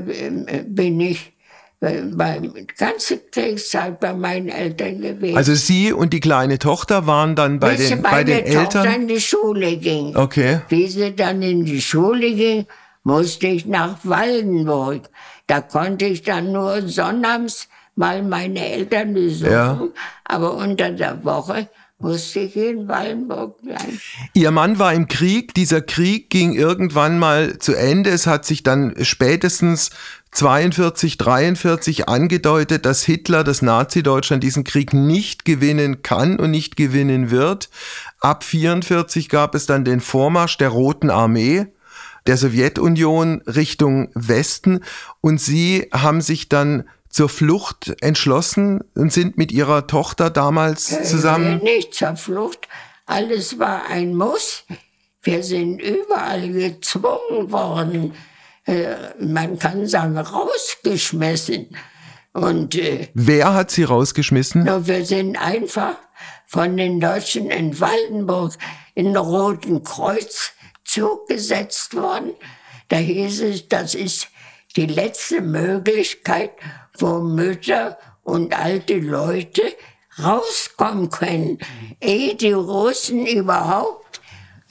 bin 0.65 0.99
ich 0.99 1.33
äh, 1.79 2.01
bei 2.13 2.41
ganze 2.77 3.19
Kriegszeit 3.19 3.99
bei 3.99 4.13
meinen 4.13 4.49
Eltern 4.49 5.01
gewesen. 5.01 5.37
Also 5.37 5.53
Sie 5.53 5.91
und 5.91 6.13
die 6.13 6.19
kleine 6.19 6.59
Tochter 6.59 7.07
waren 7.07 7.35
dann 7.35 7.59
bei 7.59 7.75
Bis 7.75 7.89
den, 7.89 8.01
bei 8.01 8.23
den 8.23 8.45
Eltern? 8.45 8.63
Tochter 8.65 8.95
in 8.95 9.07
die 9.07 9.21
Schule 9.21 9.77
ging. 9.77 10.15
Okay. 10.15 10.61
Wie 10.69 10.87
sie 10.87 11.15
dann 11.15 11.41
in 11.41 11.65
die 11.65 11.81
Schule 11.81 12.33
ging, 12.33 12.65
musste 13.03 13.47
ich 13.47 13.65
nach 13.65 13.97
Waldenburg. 14.03 15.09
Da 15.47 15.61
konnte 15.61 16.05
ich 16.05 16.23
dann 16.23 16.51
nur 16.51 16.87
sonnabends 16.87 17.67
mal 17.95 18.23
meine 18.23 18.65
Eltern 18.65 19.13
besuchen. 19.13 19.51
Ja. 19.51 19.81
Aber 20.23 20.53
unter 20.53 20.89
der 20.89 21.23
Woche 21.23 21.67
musste 22.03 22.41
ich 22.41 22.55
in 22.55 22.87
Wallenburg 22.87 23.61
bleiben. 23.61 23.99
Ihr 24.33 24.51
Mann 24.51 24.77
war 24.77 24.93
im 24.93 25.07
Krieg. 25.07 25.53
Dieser 25.53 25.81
Krieg 25.81 26.29
ging 26.29 26.53
irgendwann 26.53 27.17
mal 27.17 27.57
zu 27.57 27.73
Ende. 27.73 28.09
Es 28.11 28.27
hat 28.27 28.45
sich 28.45 28.61
dann 28.61 28.93
spätestens 29.01 29.89
42, 30.31 31.17
43 31.17 32.09
angedeutet, 32.09 32.85
dass 32.85 33.03
Hitler, 33.03 33.43
das 33.43 33.61
Nazi-Deutschland 33.61 34.43
diesen 34.43 34.63
Krieg 34.63 34.93
nicht 34.93 35.45
gewinnen 35.45 36.01
kann 36.03 36.39
und 36.39 36.51
nicht 36.51 36.75
gewinnen 36.75 37.31
wird. 37.31 37.69
Ab 38.19 38.43
44 38.43 39.29
gab 39.29 39.55
es 39.55 39.65
dann 39.65 39.85
den 39.85 40.01
Vormarsch 40.01 40.57
der 40.57 40.69
Roten 40.69 41.09
Armee 41.09 41.67
der 42.27 42.37
Sowjetunion 42.37 43.41
Richtung 43.47 44.09
Westen 44.13 44.79
und 45.21 45.41
sie 45.41 45.89
haben 45.91 46.21
sich 46.21 46.49
dann 46.49 46.85
zur 47.13 47.29
Flucht 47.29 47.93
entschlossen 48.01 48.81
und 48.95 49.13
sind 49.13 49.37
mit 49.37 49.51
ihrer 49.51 49.85
Tochter 49.85 50.31
damals 50.31 50.91
äh, 50.91 51.03
zusammen? 51.03 51.61
Nicht 51.63 51.93
zur 51.93 52.15
Flucht. 52.15 52.67
Alles 53.05 53.59
war 53.59 53.85
ein 53.87 54.15
Muss. 54.15 54.63
Wir 55.21 55.43
sind 55.43 55.79
überall 55.79 56.51
gezwungen 56.51 57.51
worden. 57.51 58.13
Äh, 58.65 58.95
man 59.19 59.59
kann 59.59 59.85
sagen, 59.85 60.17
rausgeschmissen. 60.17 61.77
Und, 62.33 62.73
äh, 62.73 63.09
Wer 63.13 63.53
hat 63.53 63.69
sie 63.69 63.83
rausgeschmissen? 63.83 64.65
Wir 64.87 65.05
sind 65.05 65.37
einfach 65.37 65.97
von 66.47 66.75
den 66.75 66.99
Deutschen 66.99 67.51
in 67.51 67.79
Waldenburg 67.79 68.53
in 68.95 69.05
den 69.05 69.17
Roten 69.17 69.83
Kreuz 69.83 70.53
zugesetzt 70.83 71.95
worden. 71.95 72.31
Da 72.87 72.97
hieß 72.97 73.41
es, 73.41 73.67
das 73.67 73.93
ist 73.93 74.29
die 74.75 74.87
letzte 74.87 75.41
Möglichkeit, 75.41 76.51
wo 76.97 77.19
Mütter 77.19 77.97
und 78.23 78.57
alte 78.57 78.97
Leute 78.97 79.61
rauskommen 80.21 81.09
können, 81.09 81.59
ehe 81.99 82.35
die 82.35 82.51
Russen 82.51 83.25
überhaupt 83.25 84.03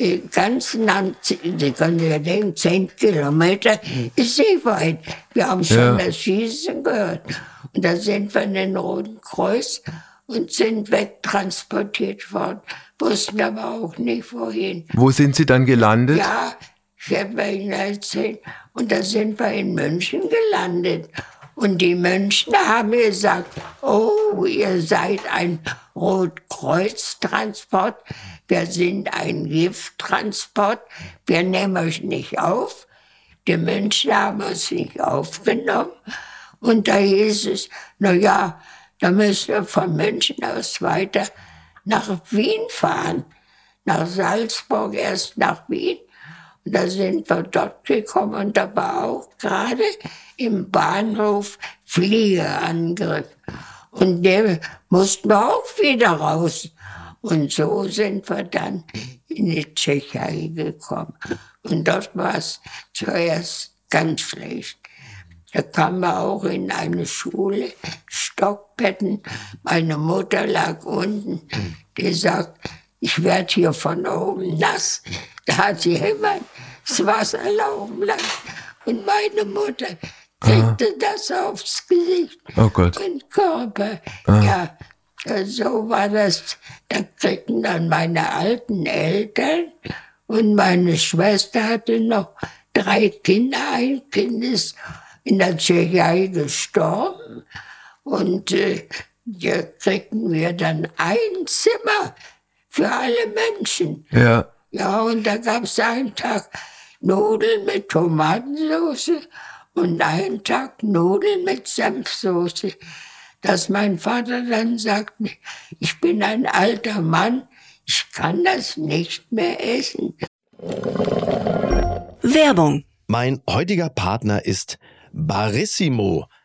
die 0.02 0.22
ganzen, 0.30 0.90
Sie 1.20 1.72
können 1.72 2.10
ja 2.10 2.18
denken, 2.18 2.56
zehn 2.56 2.90
Kilometer 2.96 3.78
ist 4.16 4.36
sehr 4.36 4.64
weit. 4.64 4.98
Wir 5.32 5.48
haben 5.48 5.62
schon 5.62 5.76
ja. 5.76 5.94
das 5.96 6.16
Schießen 6.16 6.82
gehört. 6.82 7.22
Und 7.74 7.84
da 7.84 7.94
sind 7.96 8.34
wir 8.34 8.42
in 8.42 8.54
den 8.54 8.76
Roten 8.76 9.20
Kreuz 9.20 9.82
und 10.26 10.50
sind 10.52 10.90
wegtransportiert 10.90 12.32
worden, 12.32 12.60
wussten 12.98 13.40
aber 13.40 13.64
auch 13.64 13.98
nicht 13.98 14.32
wohin. 14.32 14.86
Wo 14.94 15.10
sind 15.10 15.36
Sie 15.36 15.46
dann 15.46 15.66
gelandet? 15.66 16.18
Ja, 16.18 16.52
ich 16.98 17.10
werde 17.10 17.50
Ihnen 17.50 17.72
erzählen. 17.72 18.38
Und 18.72 18.90
da 18.90 19.02
sind 19.02 19.38
wir 19.38 19.52
in 19.52 19.74
München 19.74 20.22
gelandet. 20.28 21.10
Und 21.62 21.78
die 21.78 21.94
Münchner 21.94 22.66
haben 22.66 22.90
gesagt, 22.90 23.54
oh, 23.82 24.44
ihr 24.44 24.82
seid 24.82 25.20
ein 25.32 25.60
Rotkreuztransport, 25.94 28.02
wir 28.48 28.66
sind 28.66 29.14
ein 29.14 29.44
Gifttransport, 29.44 30.80
wir 31.24 31.44
nehmen 31.44 31.76
euch 31.76 32.02
nicht 32.02 32.36
auf. 32.36 32.88
Die 33.46 33.56
Münchner 33.56 34.16
haben 34.16 34.42
uns 34.42 34.72
nicht 34.72 35.00
aufgenommen. 35.00 35.92
Und 36.58 36.88
da 36.88 36.96
hieß 36.96 37.46
es, 37.46 37.68
na 38.00 38.10
ja, 38.10 38.60
da 38.98 39.12
müssen 39.12 39.54
wir 39.54 39.62
von 39.62 39.94
München 39.94 40.42
aus 40.42 40.82
weiter 40.82 41.28
nach 41.84 42.08
Wien 42.30 42.62
fahren. 42.70 43.24
Nach 43.84 44.08
Salzburg, 44.08 44.94
erst 44.94 45.38
nach 45.38 45.62
Wien 45.68 45.98
da 46.64 46.88
sind 46.88 47.28
wir 47.28 47.42
dort 47.42 47.84
gekommen 47.84 48.34
und 48.34 48.56
da 48.56 48.74
war 48.74 49.04
auch 49.04 49.28
gerade 49.38 49.82
im 50.36 50.70
Bahnhof 50.70 51.58
Fliegerangriff. 51.84 53.26
Und 53.90 54.22
der 54.22 54.60
mussten 54.88 55.28
wir 55.28 55.48
auch 55.48 55.64
wieder 55.80 56.12
raus. 56.12 56.68
Und 57.20 57.52
so 57.52 57.84
sind 57.84 58.28
wir 58.28 58.42
dann 58.44 58.84
in 59.28 59.46
die 59.46 59.74
Tschechei 59.74 60.50
gekommen. 60.54 61.14
Und 61.62 61.86
dort 61.86 62.16
war 62.16 62.36
es 62.36 62.60
zuerst 62.92 63.76
ganz 63.90 64.22
schlecht. 64.22 64.78
Da 65.52 65.62
kam 65.62 66.00
man 66.00 66.16
auch 66.16 66.44
in 66.44 66.70
eine 66.70 67.06
Schule, 67.06 67.72
Stockbetten. 68.06 69.22
Meine 69.62 69.98
Mutter 69.98 70.46
lag 70.46 70.84
unten. 70.84 71.42
Die 71.98 72.14
sagt, 72.14 72.58
ich 73.02 73.24
werde 73.24 73.52
hier 73.52 73.72
von 73.72 74.06
oben 74.06 74.58
nass. 74.58 75.02
Da 75.44 75.56
hat 75.56 75.82
sie 75.82 75.96
immer 75.96 76.38
das 76.86 77.04
Wasser 77.04 77.50
laufen 77.50 78.02
lassen. 78.02 78.24
Und 78.84 79.04
meine 79.04 79.44
Mutter 79.44 79.88
kriegte 80.38 80.86
ah. 80.88 80.98
das 81.00 81.32
aufs 81.32 81.84
Gesicht 81.88 82.38
oh 82.56 82.68
Gott. 82.68 82.96
und 82.98 83.28
Körper. 83.28 84.00
Ah. 84.26 84.68
Ja, 85.24 85.44
so 85.44 85.88
war 85.88 86.08
das. 86.08 86.56
Da 86.88 87.00
kriegten 87.18 87.64
dann 87.64 87.88
meine 87.88 88.32
alten 88.32 88.86
Eltern 88.86 89.72
und 90.28 90.54
meine 90.54 90.96
Schwester 90.96 91.70
hatte 91.70 91.98
noch 91.98 92.28
drei 92.72 93.08
Kinder. 93.08 93.58
Ein 93.72 94.02
Kind 94.12 94.44
ist 94.44 94.76
in 95.24 95.40
der 95.40 95.56
Tschechei 95.56 96.28
gestorben. 96.28 97.42
Und 98.04 98.52
äh, 98.52 98.86
hier 99.26 99.72
kriegten 99.80 100.32
wir 100.32 100.52
dann 100.52 100.86
ein 100.96 101.46
Zimmer 101.46 102.14
für 102.72 102.90
alle 102.90 103.26
Menschen. 103.34 104.06
Ja. 104.10 104.48
Ja, 104.70 105.02
und 105.02 105.26
da 105.26 105.36
gab 105.36 105.64
es 105.64 105.78
einen 105.78 106.14
Tag 106.14 106.48
Nudeln 107.00 107.66
mit 107.66 107.90
Tomatensauce 107.90 109.28
und 109.74 110.00
einen 110.00 110.42
Tag 110.42 110.82
Nudeln 110.82 111.44
mit 111.44 111.68
Senfsoße. 111.68 112.72
Dass 113.42 113.68
mein 113.68 113.98
Vater 113.98 114.42
dann 114.48 114.78
sagte, 114.78 115.24
ich 115.80 116.00
bin 116.00 116.22
ein 116.22 116.46
alter 116.46 117.02
Mann, 117.02 117.46
ich 117.84 118.10
kann 118.12 118.42
das 118.42 118.78
nicht 118.78 119.30
mehr 119.30 119.62
essen. 119.62 120.16
Werbung. 122.22 122.84
Mein 123.06 123.42
heutiger 123.50 123.90
Partner 123.90 124.46
ist 124.46 124.78
Barissimo 125.12 126.26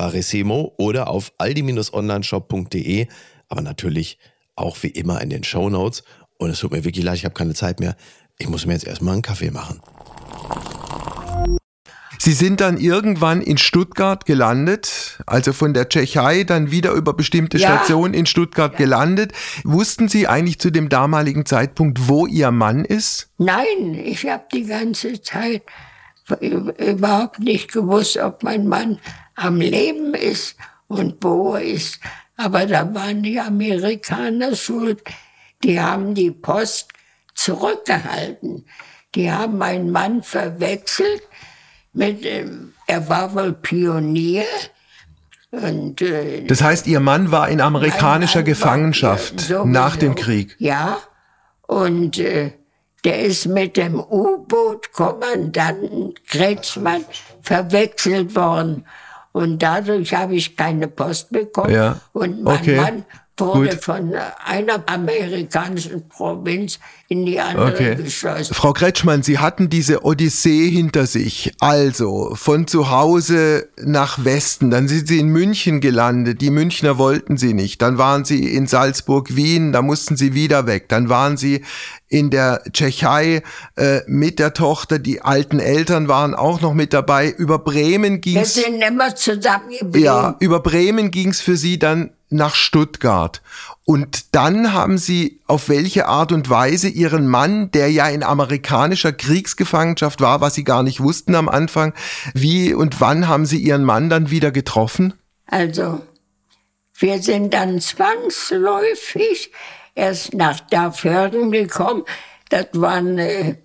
Barissimo 0.00 0.72
oder 0.78 1.08
auf 1.08 1.30
aldi-onlineshop.de, 1.36 3.06
aber 3.50 3.60
natürlich 3.60 4.18
auch 4.56 4.78
wie 4.82 4.86
immer 4.86 5.20
in 5.20 5.28
den 5.28 5.44
Show 5.44 5.68
Notes. 5.68 6.04
Und 6.38 6.48
es 6.48 6.60
tut 6.60 6.72
mir 6.72 6.84
wirklich 6.84 7.04
leid, 7.04 7.16
ich 7.16 7.26
habe 7.26 7.34
keine 7.34 7.52
Zeit 7.52 7.80
mehr. 7.80 7.94
Ich 8.38 8.48
muss 8.48 8.64
mir 8.64 8.72
jetzt 8.72 8.86
erstmal 8.86 9.12
einen 9.12 9.20
Kaffee 9.20 9.50
machen. 9.50 9.82
Sie 12.18 12.32
sind 12.32 12.62
dann 12.62 12.78
irgendwann 12.78 13.42
in 13.42 13.58
Stuttgart 13.58 14.24
gelandet, 14.24 15.18
also 15.26 15.52
von 15.52 15.74
der 15.74 15.90
Tschechei 15.90 16.44
dann 16.44 16.70
wieder 16.70 16.92
über 16.92 17.12
bestimmte 17.12 17.58
ja. 17.58 17.68
Stationen 17.68 18.14
in 18.14 18.24
Stuttgart 18.24 18.72
ja. 18.72 18.78
gelandet. 18.78 19.34
Wussten 19.64 20.08
Sie 20.08 20.26
eigentlich 20.26 20.58
zu 20.58 20.70
dem 20.70 20.88
damaligen 20.88 21.44
Zeitpunkt, 21.44 22.08
wo 22.08 22.26
Ihr 22.26 22.50
Mann 22.52 22.86
ist? 22.86 23.28
Nein, 23.36 24.00
ich 24.02 24.26
habe 24.26 24.44
die 24.50 24.64
ganze 24.64 25.20
Zeit 25.20 25.62
überhaupt 26.30 27.38
nicht 27.38 27.72
gewusst, 27.72 28.16
ob 28.18 28.42
mein 28.42 28.66
Mann 28.66 28.98
am 29.34 29.60
Leben 29.60 30.14
ist 30.14 30.56
und 30.88 31.22
wo 31.22 31.54
er 31.54 31.62
ist. 31.62 32.00
Aber 32.36 32.66
da 32.66 32.94
waren 32.94 33.22
die 33.22 33.38
Amerikaner 33.38 34.54
schuld. 34.56 35.02
Die 35.62 35.80
haben 35.80 36.14
die 36.14 36.30
Post 36.30 36.88
zurückgehalten. 37.34 38.64
Die 39.14 39.30
haben 39.30 39.58
meinen 39.58 39.90
Mann 39.90 40.22
verwechselt 40.22 41.22
mit, 41.92 42.24
ähm, 42.24 42.72
er 42.86 43.08
war 43.08 43.34
wohl 43.34 43.52
Pionier. 43.52 44.44
Und, 45.50 46.00
äh, 46.00 46.44
das 46.44 46.62
heißt, 46.62 46.86
Ihr 46.86 47.00
Mann 47.00 47.32
war 47.32 47.48
in 47.48 47.60
amerikanischer 47.60 48.42
Gefangenschaft 48.42 49.50
war, 49.50 49.66
nach 49.66 49.96
dem 49.96 50.14
Krieg. 50.14 50.54
Ja, 50.58 50.98
und 51.66 52.18
äh, 52.18 52.52
der 53.04 53.20
ist 53.20 53.46
mit 53.46 53.76
dem 53.76 54.00
U-Boot-Kommandanten 54.00 56.14
Kretschmann 56.26 57.04
verwechselt 57.42 58.34
worden. 58.34 58.86
Und 59.32 59.62
dadurch 59.62 60.12
habe 60.14 60.34
ich 60.34 60.56
keine 60.56 60.88
Post 60.88 61.30
bekommen. 61.30 61.72
Ja. 61.72 62.00
Und 62.12 62.42
mein 62.42 62.58
okay. 62.58 62.76
Mann 62.76 63.04
wurde 63.40 63.70
Gut. 63.70 63.84
von 63.84 64.14
einer 64.44 64.82
amerikanischen 64.86 66.08
Provinz 66.08 66.78
in 67.08 67.26
die 67.26 67.40
andere 67.40 67.72
okay. 67.72 67.96
geschleust. 67.96 68.54
Frau 68.54 68.72
Kretschmann, 68.72 69.22
Sie 69.22 69.38
hatten 69.38 69.68
diese 69.68 70.04
Odyssee 70.04 70.70
hinter 70.70 71.06
sich. 71.06 71.52
Also 71.58 72.34
von 72.34 72.66
zu 72.66 72.90
Hause 72.90 73.68
nach 73.82 74.24
Westen, 74.24 74.70
dann 74.70 74.86
sind 74.86 75.08
Sie 75.08 75.18
in 75.18 75.28
München 75.28 75.80
gelandet. 75.80 76.40
Die 76.40 76.50
Münchner 76.50 76.98
wollten 76.98 77.36
Sie 77.36 77.52
nicht. 77.52 77.82
Dann 77.82 77.98
waren 77.98 78.24
Sie 78.24 78.54
in 78.54 78.66
Salzburg, 78.66 79.34
Wien, 79.34 79.72
da 79.72 79.82
mussten 79.82 80.16
Sie 80.16 80.34
wieder 80.34 80.66
weg. 80.66 80.88
Dann 80.88 81.08
waren 81.08 81.36
Sie 81.36 81.62
in 82.10 82.30
der 82.30 82.62
Tschechei 82.72 83.42
äh, 83.76 84.00
mit 84.06 84.38
der 84.38 84.52
Tochter. 84.52 84.98
Die 84.98 85.22
alten 85.22 85.60
Eltern 85.60 86.08
waren 86.08 86.34
auch 86.34 86.60
noch 86.60 86.74
mit 86.74 86.92
dabei. 86.92 87.30
Über 87.30 87.58
Bremen 87.58 88.20
ging 88.20 88.36
es. 88.36 88.56
Wir 88.56 88.64
sind 88.64 88.82
immer 88.82 89.14
zusammengeblieben. 89.14 90.02
Ja, 90.02 90.36
über 90.40 90.60
Bremen 90.60 91.10
ging 91.10 91.28
es 91.28 91.40
für 91.40 91.56
sie 91.56 91.78
dann 91.78 92.10
nach 92.30 92.54
Stuttgart. 92.54 93.42
Und 93.84 94.34
dann 94.34 94.72
haben 94.72 94.98
sie 94.98 95.40
auf 95.46 95.68
welche 95.68 96.06
Art 96.06 96.32
und 96.32 96.48
Weise 96.48 96.88
ihren 96.88 97.26
Mann, 97.26 97.70
der 97.72 97.90
ja 97.90 98.08
in 98.08 98.22
amerikanischer 98.22 99.12
Kriegsgefangenschaft 99.12 100.20
war, 100.20 100.40
was 100.40 100.54
sie 100.54 100.64
gar 100.64 100.82
nicht 100.82 101.00
wussten 101.00 101.34
am 101.34 101.48
Anfang, 101.48 101.92
wie 102.32 102.72
und 102.72 103.00
wann 103.00 103.26
haben 103.26 103.46
sie 103.46 103.58
ihren 103.58 103.84
Mann 103.84 104.08
dann 104.08 104.30
wieder 104.30 104.52
getroffen? 104.52 105.14
Also, 105.46 106.00
wir 106.94 107.20
sind 107.20 107.52
dann 107.52 107.80
zwangsläufig 107.80 109.50
erst 109.94 110.34
nach 110.34 110.60
Daförden 110.60 111.50
gekommen. 111.50 112.04
Das 112.48 112.66
waren 112.74 113.18
äh, 113.18 113.56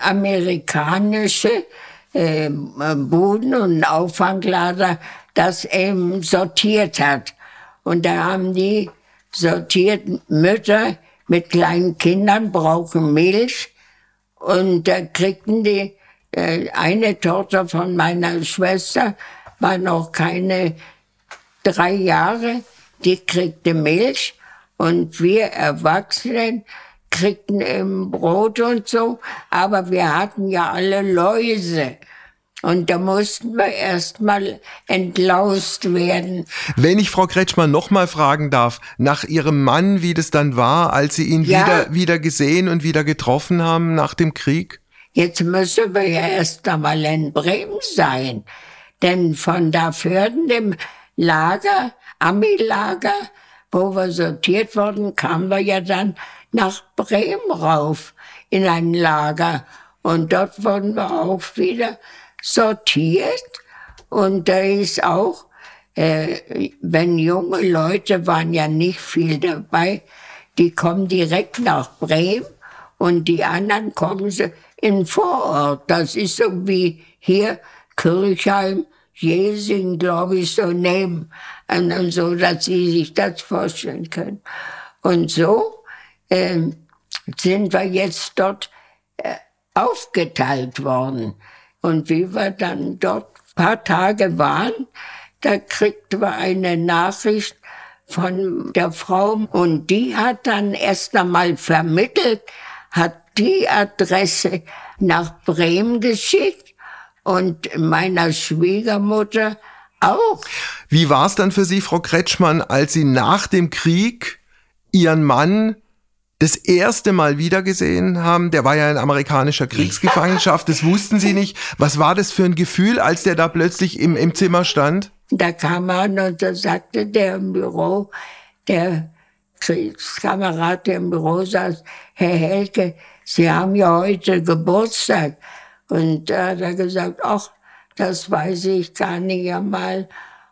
amerikanische 0.00 1.64
äh, 2.12 2.50
Buden- 2.50 3.54
und 3.54 3.84
Auffanglader, 3.84 4.98
das 5.34 5.64
eben 5.64 6.22
sortiert 6.22 7.00
hat. 7.00 7.35
Und 7.86 8.04
da 8.04 8.24
haben 8.24 8.52
die 8.52 8.90
sortiert, 9.30 10.08
Mütter 10.28 10.98
mit 11.28 11.50
kleinen 11.50 11.96
Kindern 11.96 12.50
brauchen 12.50 13.14
Milch. 13.14 13.72
Und 14.34 14.88
da 14.88 15.02
kriegten 15.02 15.62
die, 15.62 15.96
äh, 16.32 16.68
eine 16.70 17.20
Tochter 17.20 17.68
von 17.68 17.94
meiner 17.94 18.42
Schwester 18.42 19.14
war 19.60 19.78
noch 19.78 20.10
keine 20.10 20.74
drei 21.62 21.92
Jahre, 21.92 22.64
die 23.04 23.18
kriegte 23.18 23.72
Milch 23.72 24.34
und 24.78 25.20
wir 25.20 25.44
Erwachsenen, 25.44 26.64
kriegten 27.10 27.60
eben 27.60 28.10
Brot 28.10 28.58
und 28.58 28.88
so, 28.88 29.20
aber 29.48 29.92
wir 29.92 30.18
hatten 30.18 30.48
ja 30.48 30.72
alle 30.72 31.02
Läuse. 31.02 31.98
Und 32.66 32.90
da 32.90 32.98
mussten 32.98 33.56
wir 33.56 33.72
erstmal 33.72 34.58
entlaust 34.88 35.94
werden. 35.94 36.46
Wenn 36.74 36.98
ich 36.98 37.10
Frau 37.10 37.28
Kretschmann 37.28 37.70
noch 37.70 37.92
mal 37.92 38.08
fragen 38.08 38.50
darf, 38.50 38.80
nach 38.98 39.22
Ihrem 39.22 39.62
Mann, 39.62 40.02
wie 40.02 40.14
das 40.14 40.32
dann 40.32 40.56
war, 40.56 40.92
als 40.92 41.14
Sie 41.14 41.28
ihn 41.28 41.44
ja. 41.44 41.60
wieder, 41.60 41.94
wieder 41.94 42.18
gesehen 42.18 42.66
und 42.66 42.82
wieder 42.82 43.04
getroffen 43.04 43.62
haben 43.62 43.94
nach 43.94 44.14
dem 44.14 44.34
Krieg? 44.34 44.80
Jetzt 45.12 45.44
müssen 45.44 45.94
wir 45.94 46.08
ja 46.08 46.26
erst 46.26 46.66
einmal 46.66 47.04
in 47.04 47.32
Bremen 47.32 47.78
sein. 47.94 48.42
Denn 49.00 49.36
von 49.36 49.70
da 49.70 49.92
Fürden, 49.92 50.48
dem 50.48 50.74
Lager, 51.14 51.92
Ami-Lager, 52.18 53.14
wo 53.70 53.94
wir 53.94 54.10
sortiert 54.10 54.74
wurden, 54.74 55.14
kamen 55.14 55.50
wir 55.50 55.60
ja 55.60 55.80
dann 55.80 56.16
nach 56.50 56.82
Bremen 56.96 57.48
rauf 57.48 58.12
in 58.50 58.66
ein 58.66 58.92
Lager. 58.92 59.64
Und 60.02 60.32
dort 60.32 60.64
wurden 60.64 60.96
wir 60.96 61.12
auch 61.12 61.42
wieder 61.54 61.96
sortiert. 62.42 63.42
Und 64.08 64.48
da 64.48 64.58
ist 64.58 65.02
auch, 65.02 65.46
äh, 65.94 66.70
wenn 66.80 67.18
junge 67.18 67.60
Leute 67.60 68.26
waren 68.26 68.52
ja 68.52 68.68
nicht 68.68 69.00
viel 69.00 69.38
dabei, 69.38 70.02
die 70.58 70.74
kommen 70.74 71.08
direkt 71.08 71.58
nach 71.58 71.98
Bremen 71.98 72.46
und 72.98 73.24
die 73.24 73.44
anderen 73.44 73.94
kommen 73.94 74.30
sie 74.30 74.52
in 74.76 75.06
Vorort. 75.06 75.90
Das 75.90 76.16
ist 76.16 76.36
so 76.36 76.66
wie 76.66 77.04
hier 77.18 77.58
Kirchheim, 77.96 78.86
Jesing, 79.14 79.98
glaube 79.98 80.36
ich, 80.38 80.54
so 80.54 80.66
nehmen. 80.66 81.30
Und 81.68 82.10
so, 82.10 82.34
dass 82.34 82.66
Sie 82.66 82.90
sich 82.90 83.14
das 83.14 83.40
vorstellen 83.40 84.08
können. 84.10 84.42
Und 85.02 85.30
so 85.30 85.84
äh, 86.28 86.60
sind 87.38 87.72
wir 87.72 87.84
jetzt 87.84 88.32
dort 88.36 88.70
äh, 89.16 89.36
aufgeteilt 89.74 90.84
worden. 90.84 91.34
Und 91.86 92.08
wie 92.08 92.34
wir 92.34 92.50
dann 92.50 92.98
dort 92.98 93.28
paar 93.54 93.84
Tage 93.84 94.38
waren, 94.38 94.72
da 95.40 95.56
kriegten 95.56 96.20
wir 96.20 96.32
eine 96.32 96.76
Nachricht 96.76 97.56
von 98.06 98.72
der 98.72 98.90
Frau 98.90 99.34
und 99.52 99.86
die 99.86 100.16
hat 100.16 100.48
dann 100.48 100.74
erst 100.74 101.14
einmal 101.14 101.56
vermittelt, 101.56 102.42
hat 102.90 103.14
die 103.38 103.68
Adresse 103.68 104.62
nach 104.98 105.44
Bremen 105.44 106.00
geschickt 106.00 106.74
und 107.22 107.68
meiner 107.76 108.32
Schwiegermutter 108.32 109.56
auch. 110.00 110.40
Wie 110.88 111.08
war 111.08 111.26
es 111.26 111.36
dann 111.36 111.52
für 111.52 111.64
Sie, 111.64 111.80
Frau 111.80 112.00
Kretschmann, 112.00 112.62
als 112.62 112.94
Sie 112.94 113.04
nach 113.04 113.46
dem 113.46 113.70
Krieg 113.70 114.40
Ihren 114.90 115.22
Mann 115.22 115.76
das 116.38 116.56
erste 116.56 117.12
Mal 117.12 117.38
wiedergesehen 117.38 118.22
haben? 118.22 118.50
Der 118.50 118.64
war 118.64 118.76
ja 118.76 118.90
in 118.90 118.98
amerikanischer 118.98 119.66
Kriegsgefangenschaft, 119.66 120.68
das 120.68 120.84
wussten 120.84 121.18
Sie 121.20 121.32
nicht. 121.32 121.56
Was 121.78 121.98
war 121.98 122.14
das 122.14 122.32
für 122.32 122.44
ein 122.44 122.54
Gefühl, 122.54 123.00
als 123.00 123.22
der 123.22 123.34
da 123.34 123.48
plötzlich 123.48 123.98
im, 123.98 124.16
im 124.16 124.34
Zimmer 124.34 124.64
stand? 124.64 125.10
Da 125.30 125.52
kam 125.52 125.88
er 125.88 126.02
an 126.02 126.18
und 126.18 126.42
da 126.42 126.54
sagte 126.54 127.06
der 127.06 127.36
im 127.36 127.52
Büro, 127.52 128.10
der 128.68 129.10
Kriegskamerad, 129.60 130.86
der 130.86 130.96
im 130.96 131.10
Büro 131.10 131.44
saß, 131.44 131.82
Herr 132.14 132.36
Helke, 132.36 132.94
Sie 133.24 133.50
haben 133.50 133.74
ja 133.74 133.98
heute 133.98 134.40
Geburtstag. 134.42 135.36
Und 135.88 136.30
da 136.30 136.48
hat 136.48 136.60
er 136.60 136.74
gesagt, 136.74 137.20
ach, 137.24 137.50
das 137.96 138.30
weiß 138.30 138.66
ich 138.66 138.94
gar 138.94 139.18
nicht 139.18 139.52
einmal. 139.52 140.08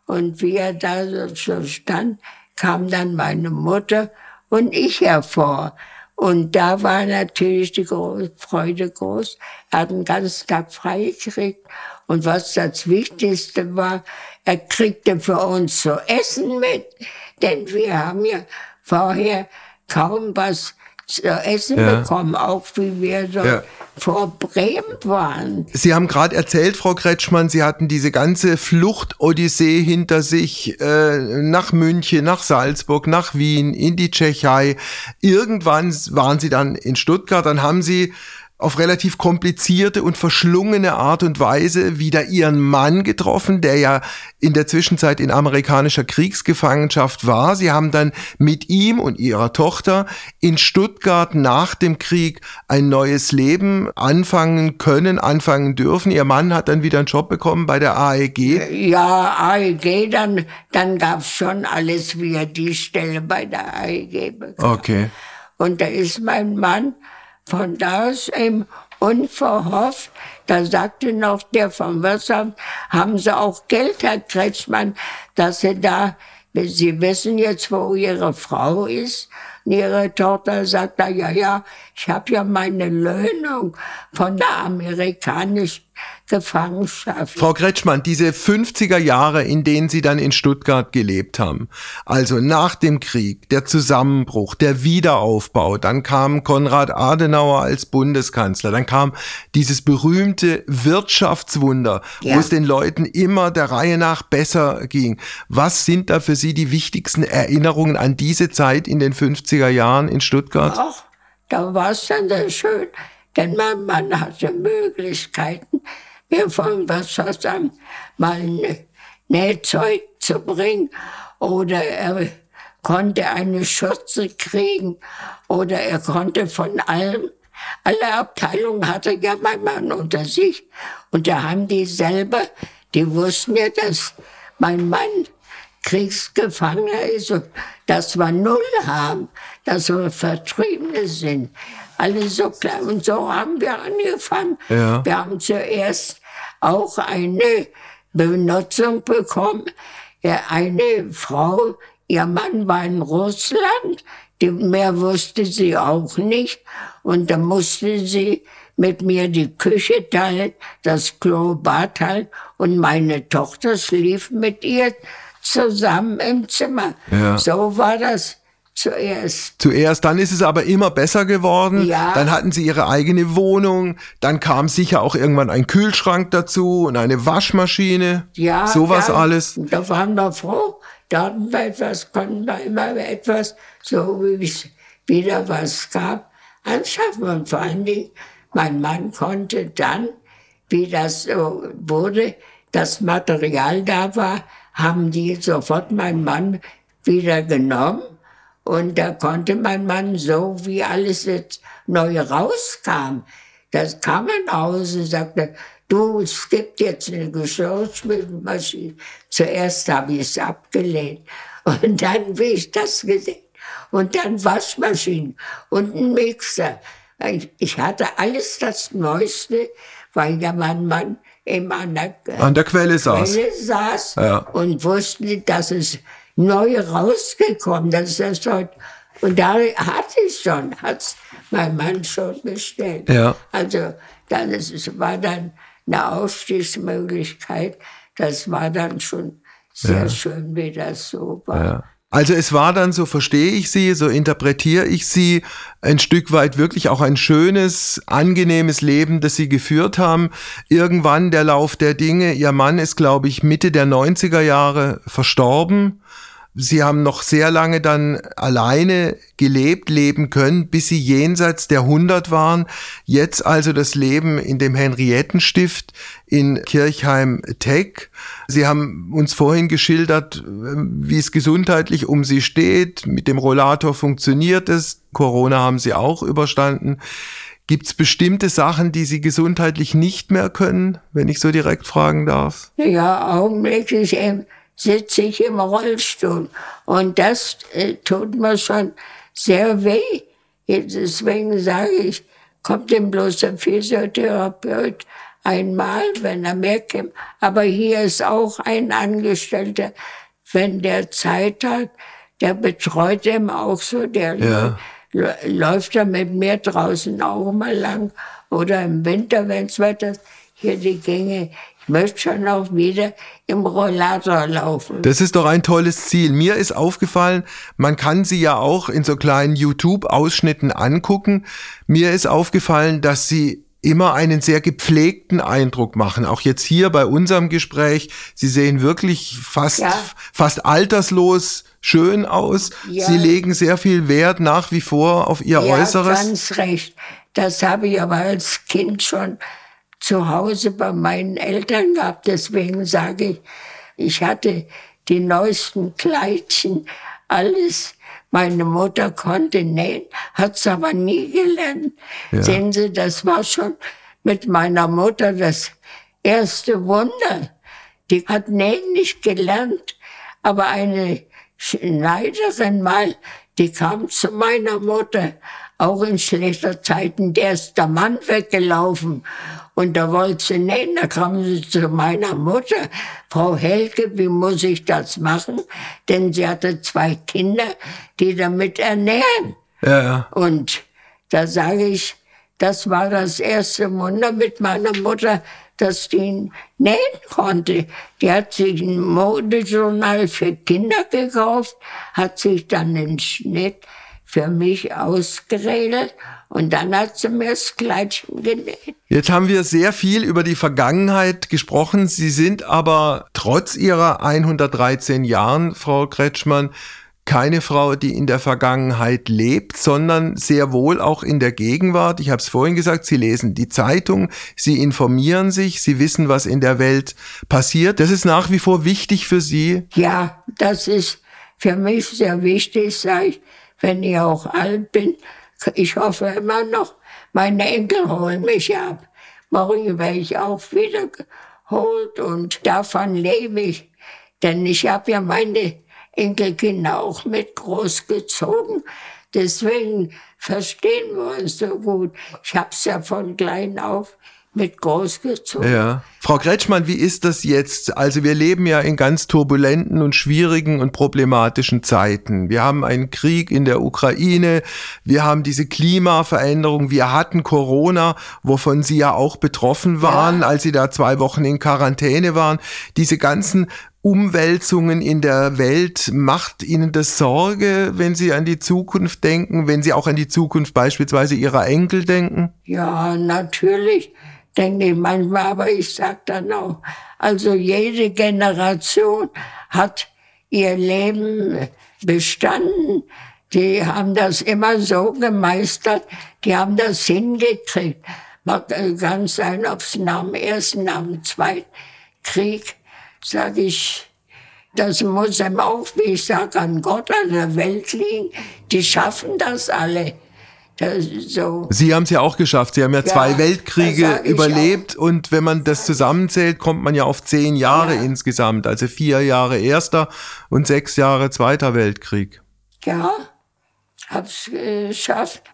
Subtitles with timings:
[0.06, 2.20] Und wie er da so stand,
[2.56, 4.10] kam dann meine Mutter
[4.54, 5.76] und ich hervor.
[6.14, 9.36] Und da war natürlich die Freude groß.
[9.72, 11.66] Er hat den ganzen Tag frei gekriegt.
[12.06, 14.04] Und was das Wichtigste war,
[14.44, 16.86] er kriegte für uns zu essen mit.
[17.42, 18.44] Denn wir haben ja
[18.80, 19.48] vorher
[19.88, 22.00] kaum was zu essen ja.
[22.00, 23.62] bekommen, auch wie wir so ja.
[23.96, 25.66] vor Bremen waren.
[25.72, 31.72] Sie haben gerade erzählt, Frau Kretschmann, Sie hatten diese ganze Flucht-Odyssee hinter sich, äh, nach
[31.72, 34.76] München, nach Salzburg, nach Wien, in die Tschechei.
[35.20, 38.14] Irgendwann waren Sie dann in Stuttgart, dann haben Sie
[38.56, 44.00] auf relativ komplizierte und verschlungene Art und Weise wieder ihren Mann getroffen, der ja
[44.38, 47.56] in der Zwischenzeit in amerikanischer Kriegsgefangenschaft war.
[47.56, 50.06] Sie haben dann mit ihm und ihrer Tochter
[50.40, 56.12] in Stuttgart nach dem Krieg ein neues Leben anfangen können, anfangen dürfen.
[56.12, 58.70] Ihr Mann hat dann wieder einen Job bekommen bei der AEG.
[58.70, 64.72] Ja, AEG, dann, dann gab's schon alles wie die Stelle bei der AEG bekam.
[64.72, 65.10] Okay.
[65.56, 66.94] Und da ist mein Mann
[67.46, 68.66] von da aus eben
[68.98, 70.10] unverhofft,
[70.46, 72.58] da sagte noch der vom Wirtsamt,
[72.90, 74.96] haben Sie auch Geld, Herr Kretschmann,
[75.34, 76.16] dass Sie da,
[76.54, 79.28] Sie wissen jetzt, wo Ihre Frau ist.
[79.64, 83.76] Und Ihre Tochter sagt, da, ja, ja, ich habe ja meine Löhnung
[84.12, 85.83] von der amerikanischen
[86.28, 87.38] Gefangenschaft.
[87.38, 91.68] Frau Kretschmann, diese 50er Jahre, in denen Sie dann in Stuttgart gelebt haben,
[92.06, 98.86] also nach dem Krieg, der Zusammenbruch, der Wiederaufbau, dann kam Konrad Adenauer als Bundeskanzler, dann
[98.86, 99.12] kam
[99.54, 102.36] dieses berühmte Wirtschaftswunder, ja.
[102.36, 105.20] wo es den Leuten immer der Reihe nach besser ging.
[105.48, 110.08] Was sind da für Sie die wichtigsten Erinnerungen an diese Zeit in den 50er Jahren
[110.08, 110.74] in Stuttgart?
[110.76, 111.04] Ach,
[111.48, 112.88] da war es dann sehr schön,
[113.36, 115.82] denn mein Mann hatte Möglichkeiten,
[116.28, 117.74] mir vom Wassersamt
[118.16, 118.86] mal ein
[119.28, 120.90] Nähzeug zu bringen.
[121.38, 122.28] Oder er
[122.82, 124.96] konnte eine Schürze kriegen.
[125.48, 127.30] Oder er konnte von allem,
[127.82, 130.66] alle Abteilungen hatte ja mein Mann unter sich.
[131.10, 132.42] Und da haben die selber,
[132.94, 134.14] die wussten ja, dass
[134.58, 135.28] mein Mann
[135.84, 137.44] Kriegsgefangener ist und
[137.86, 139.28] dass wir Null haben,
[139.64, 141.50] dass wir Vertriebene sind.
[141.98, 142.82] Alle so klar.
[142.82, 144.58] Und so haben wir angefangen.
[144.68, 145.04] Ja.
[145.04, 146.20] Wir haben zuerst
[146.60, 147.68] auch eine
[148.12, 149.64] Benutzung bekommen.
[150.22, 151.76] Eine Frau,
[152.06, 154.04] ihr Mann war in Russland,
[154.40, 156.60] die, mehr wusste sie auch nicht.
[157.02, 158.44] Und da musste sie
[158.76, 160.52] mit mir die Küche teilen,
[160.82, 162.28] das Klo, Bad teilen.
[162.56, 164.94] Und meine Tochter schlief mit ihr
[165.42, 166.94] zusammen im Zimmer.
[167.10, 167.38] Ja.
[167.38, 168.38] So war das
[168.74, 169.54] zuerst.
[169.58, 171.86] Zuerst, dann ist es aber immer besser geworden.
[171.86, 172.12] Ja.
[172.14, 173.96] Dann hatten sie ihre eigene Wohnung.
[174.20, 178.28] Dann kam sicher auch irgendwann ein Kühlschrank dazu und eine Waschmaschine.
[178.34, 178.66] Ja.
[178.66, 179.54] Sowas ja, alles.
[179.56, 180.80] Da waren wir froh.
[181.08, 184.66] Da hatten wir etwas, konnten wir immer etwas, so wie es
[185.06, 186.30] wieder was gab,
[186.64, 187.22] anschaffen.
[187.24, 188.10] Und vor allen Dingen,
[188.52, 190.08] mein Mann konnte dann,
[190.68, 192.34] wie das so wurde,
[192.72, 196.60] das Material da war, haben die sofort meinen Mann
[197.04, 198.02] wieder genommen.
[198.64, 203.24] Und da konnte mein Mann so, wie alles jetzt neu rauskam,
[203.70, 205.54] das kam er nach Hause und sagte,
[205.88, 208.94] du, es gibt jetzt eine Geschirrspülmaschine.
[209.28, 211.20] Zuerst habe ich es abgelehnt.
[211.64, 213.44] Und dann, wie ich das gesehen
[213.90, 215.36] und dann Waschmaschinen
[215.70, 216.80] und ein Mixer.
[217.58, 219.70] Ich hatte alles das Neueste,
[220.14, 224.38] weil ja mein Mann immer an der, an der Quelle saß, Quelle saß ja.
[224.52, 225.98] und wusste, dass es
[226.36, 228.20] neu rausgekommen ist.
[228.20, 228.70] Das heute,
[229.20, 231.16] und da hatte ich schon, hat
[231.50, 233.08] mein Mann schon bestellt.
[233.08, 233.36] Ja.
[233.52, 233.94] Also
[234.28, 235.52] das war dann
[235.86, 237.78] eine Aufstiegsmöglichkeit.
[238.16, 239.40] Das war dann schon
[239.72, 240.08] sehr ja.
[240.08, 241.64] schön, wie das so war.
[241.64, 241.84] Ja.
[242.14, 245.42] Also es war dann, so verstehe ich sie, so interpretiere ich sie,
[245.80, 250.30] ein Stück weit wirklich auch ein schönes, angenehmes Leben, das sie geführt haben.
[250.68, 256.03] Irgendwann der Lauf der Dinge, ihr Mann ist, glaube ich, Mitte der 90er Jahre verstorben.
[256.56, 262.30] Sie haben noch sehr lange dann alleine gelebt, leben können, bis sie jenseits der 100
[262.30, 262.66] waren.
[263.04, 265.92] Jetzt also das Leben in dem Henriettenstift
[266.26, 268.10] in Kirchheim-Teck.
[268.46, 273.04] Sie haben uns vorhin geschildert, wie es gesundheitlich um Sie steht.
[273.04, 275.02] Mit dem Rollator funktioniert es.
[275.12, 276.98] Corona haben Sie auch überstanden.
[277.66, 282.26] Gibt es bestimmte Sachen, die Sie gesundheitlich nicht mehr können, wenn ich so direkt fragen
[282.26, 282.70] darf?
[282.76, 284.46] Ja, augenblicklich eben
[284.76, 286.48] sitze ich im Rollstuhl.
[286.84, 288.92] Und das äh, tut mir schon
[289.32, 290.22] sehr weh.
[290.66, 292.24] Deswegen sage ich,
[292.62, 295.04] kommt denn bloß der Physiotherapeut
[295.42, 297.12] einmal, wenn er mehr kommt.
[297.40, 299.92] Aber hier ist auch ein Angestellter,
[300.52, 301.90] wenn der Zeit hat,
[302.40, 304.78] der betreut ihn auch so, der ja.
[305.44, 308.10] läuft da mit mir draußen auch mal lang.
[308.50, 310.12] Oder im Winter, wenn es Wetter
[310.54, 311.50] hier die Gänge
[311.88, 313.12] möchte schon auch wieder
[313.46, 315.02] im Rollator laufen.
[315.02, 316.32] Das ist doch ein tolles Ziel.
[316.32, 317.44] Mir ist aufgefallen,
[317.76, 321.44] man kann sie ja auch in so kleinen YouTube-Ausschnitten angucken.
[321.86, 326.24] Mir ist aufgefallen, dass sie immer einen sehr gepflegten Eindruck machen.
[326.24, 328.10] Auch jetzt hier bei unserem Gespräch.
[328.34, 329.94] Sie sehen wirklich fast, ja.
[330.32, 332.70] fast alterslos schön aus.
[332.88, 333.06] Ja.
[333.06, 336.18] Sie legen sehr viel Wert nach wie vor auf ihr ja, Äußeres.
[336.18, 336.96] Ganz recht.
[337.34, 339.38] Das habe ich aber als Kind schon
[340.04, 342.26] zu Hause bei meinen Eltern gehabt.
[342.26, 343.40] Deswegen sage ich,
[343.96, 344.66] ich hatte
[345.08, 346.86] die neuesten Kleidchen,
[347.26, 347.94] alles.
[348.30, 350.02] Meine Mutter konnte nähen,
[350.34, 351.94] hat's aber nie gelernt.
[352.32, 352.42] Ja.
[352.42, 353.76] Sehen Sie, das war schon
[354.24, 355.70] mit meiner Mutter das
[356.22, 357.50] erste Wunder.
[358.10, 359.96] Die hat nähen nicht gelernt,
[360.42, 361.22] aber eine
[361.56, 363.14] Schneiderin mal,
[363.56, 365.34] die kam zu meiner Mutter,
[365.78, 369.24] auch in schlechter Zeiten, der ist der Mann weggelaufen
[369.74, 372.76] und da wollte sie nähen, da kam sie zu meiner Mutter,
[373.28, 375.60] Frau Helke, wie muss ich das machen?
[376.08, 377.64] Denn sie hatte zwei Kinder,
[378.20, 379.56] die damit ernähren.
[379.82, 380.28] Ja.
[380.30, 380.84] Und
[381.30, 382.14] da sage ich,
[382.58, 385.42] das war das erste Wunder mit meiner Mutter,
[385.76, 386.98] dass die nähen
[387.28, 387.88] konnte.
[388.20, 391.76] Die hat sich ein Modejournal für Kinder gekauft,
[392.12, 393.78] hat sich dann den Schnitt
[394.24, 396.14] für mich ausgeredet
[396.54, 398.94] und dann hat sie mir das Kleidchen genäht.
[399.08, 402.06] Jetzt haben wir sehr viel über die Vergangenheit gesprochen.
[402.06, 406.70] Sie sind aber trotz Ihrer 113 Jahren, Frau Kretschmann,
[407.24, 412.20] keine Frau, die in der Vergangenheit lebt, sondern sehr wohl auch in der Gegenwart.
[412.20, 416.46] Ich habe es vorhin gesagt, Sie lesen die Zeitung, Sie informieren sich, Sie wissen, was
[416.46, 417.16] in der Welt
[417.48, 417.98] passiert.
[417.98, 419.88] Das ist nach wie vor wichtig für Sie.
[419.94, 421.20] Ja, das ist
[421.58, 423.42] für mich sehr wichtig, sage ich,
[423.80, 425.16] wenn ich auch alt bin
[425.74, 426.94] ich hoffe immer noch,
[427.32, 429.08] meine Enkel holen mich ab.
[429.50, 433.90] Morgen werde ich auch wieder geholt und davon lebe ich.
[434.42, 438.84] Denn ich habe ja meine Enkelkinder auch mit großgezogen.
[439.32, 442.12] Deswegen verstehen wir uns so gut.
[442.42, 444.16] Ich habe es ja von klein auf
[444.54, 445.70] mit großgezogen.
[445.70, 446.02] Ja.
[446.20, 447.96] Frau Kretschmann, wie ist das jetzt?
[447.98, 452.48] Also wir leben ja in ganz turbulenten und schwierigen und problematischen Zeiten.
[452.48, 454.62] Wir haben einen Krieg in der Ukraine,
[455.04, 460.46] wir haben diese Klimaveränderung, wir hatten Corona, wovon Sie ja auch betroffen waren, ja.
[460.46, 462.58] als Sie da zwei Wochen in Quarantäne waren.
[462.96, 463.66] Diese ganzen
[464.04, 469.82] Umwälzungen in der Welt, macht Ihnen das Sorge, wenn Sie an die Zukunft denken, wenn
[469.82, 472.52] Sie auch an die Zukunft beispielsweise Ihrer Enkel denken?
[472.64, 474.12] Ja, natürlich
[474.56, 476.78] denke ich manchmal, aber ich sage dann auch,
[477.18, 479.30] also jede Generation
[479.70, 480.08] hat
[480.50, 481.68] ihr Leben
[482.02, 483.04] bestanden.
[483.52, 486.02] die haben das immer so gemeistert,
[486.44, 488.04] die haben das hingekriegt.
[488.44, 491.66] Mag ganz sein, ob es nach dem Ersten, nach dem Zweiten
[492.22, 492.76] Krieg,
[493.22, 494.06] sage ich,
[494.74, 498.30] das muss ihm auch, wie ich sage, an Gott, an der Welt liegen.
[498.72, 500.14] Die schaffen das alle.
[500.76, 501.68] So.
[501.70, 502.74] Sie haben es ja auch geschafft.
[502.74, 507.04] Sie haben ja, ja zwei Weltkriege überlebt und wenn man das zusammenzählt, kommt man ja
[507.04, 508.02] auf zehn Jahre ja.
[508.02, 508.66] insgesamt.
[508.66, 510.08] Also vier Jahre Erster
[510.50, 512.42] und sechs Jahre Zweiter Weltkrieg.
[512.84, 513.12] Ja,
[514.08, 515.44] hab's geschafft.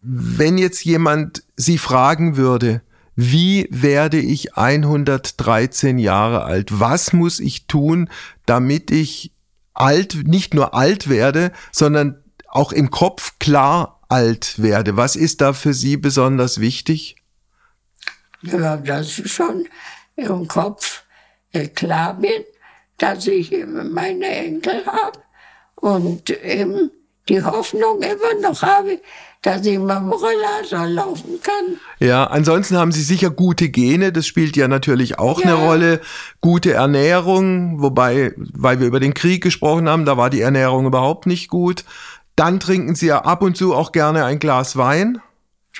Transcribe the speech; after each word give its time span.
Wenn 0.00 0.56
jetzt 0.56 0.84
jemand 0.84 1.42
Sie 1.56 1.76
fragen 1.76 2.36
würde, 2.36 2.82
wie 3.16 3.66
werde 3.72 4.20
ich 4.20 4.56
113 4.56 5.98
Jahre 5.98 6.44
alt? 6.44 6.78
Was 6.78 7.12
muss 7.12 7.40
ich 7.40 7.66
tun, 7.66 8.08
damit 8.46 8.92
ich 8.92 9.32
alt, 9.74 10.28
nicht 10.28 10.54
nur 10.54 10.72
alt 10.72 11.08
werde, 11.08 11.50
sondern 11.72 12.22
auch 12.48 12.72
im 12.72 12.90
Kopf 12.90 13.38
klar 13.38 14.00
alt 14.08 14.60
werde? 14.60 14.96
Was 14.96 15.16
ist 15.16 15.40
da 15.40 15.52
für 15.52 15.74
Sie 15.74 15.96
besonders 15.96 16.60
wichtig? 16.60 17.16
Ja, 18.42 18.76
dass 18.76 19.18
ich 19.18 19.32
schon 19.32 19.66
im 20.16 20.48
Kopf 20.48 21.04
äh, 21.52 21.68
klar 21.68 22.14
bin, 22.14 22.44
dass 22.98 23.26
ich 23.26 23.52
meine 23.66 24.26
Enkel 24.26 24.84
habe 24.86 25.18
und 25.76 26.30
eben 26.30 26.90
die 27.28 27.42
Hoffnung 27.42 28.00
immer 28.02 28.40
noch 28.48 28.62
habe, 28.62 29.00
dass 29.42 29.64
ich 29.64 29.78
mit 29.78 29.90
dem 29.90 30.10
Rollator 30.10 30.86
laufen 30.86 31.40
kann. 31.42 31.78
Ja, 32.00 32.24
ansonsten 32.24 32.76
haben 32.76 32.90
Sie 32.90 33.02
sicher 33.02 33.30
gute 33.30 33.68
Gene, 33.68 34.12
das 34.12 34.26
spielt 34.26 34.56
ja 34.56 34.66
natürlich 34.66 35.18
auch 35.18 35.40
ja. 35.40 35.46
eine 35.46 35.54
Rolle. 35.54 36.00
Gute 36.40 36.72
Ernährung, 36.72 37.80
wobei, 37.80 38.32
weil 38.36 38.80
wir 38.80 38.86
über 38.86 39.00
den 39.00 39.14
Krieg 39.14 39.42
gesprochen 39.42 39.88
haben, 39.88 40.04
da 40.04 40.16
war 40.16 40.30
die 40.30 40.40
Ernährung 40.40 40.86
überhaupt 40.86 41.26
nicht 41.26 41.48
gut. 41.48 41.84
Dann 42.38 42.60
trinken 42.60 42.94
Sie 42.94 43.06
ja 43.06 43.24
ab 43.24 43.42
und 43.42 43.56
zu 43.56 43.74
auch 43.74 43.90
gerne 43.90 44.24
ein 44.24 44.38
Glas 44.38 44.76
Wein. 44.76 45.20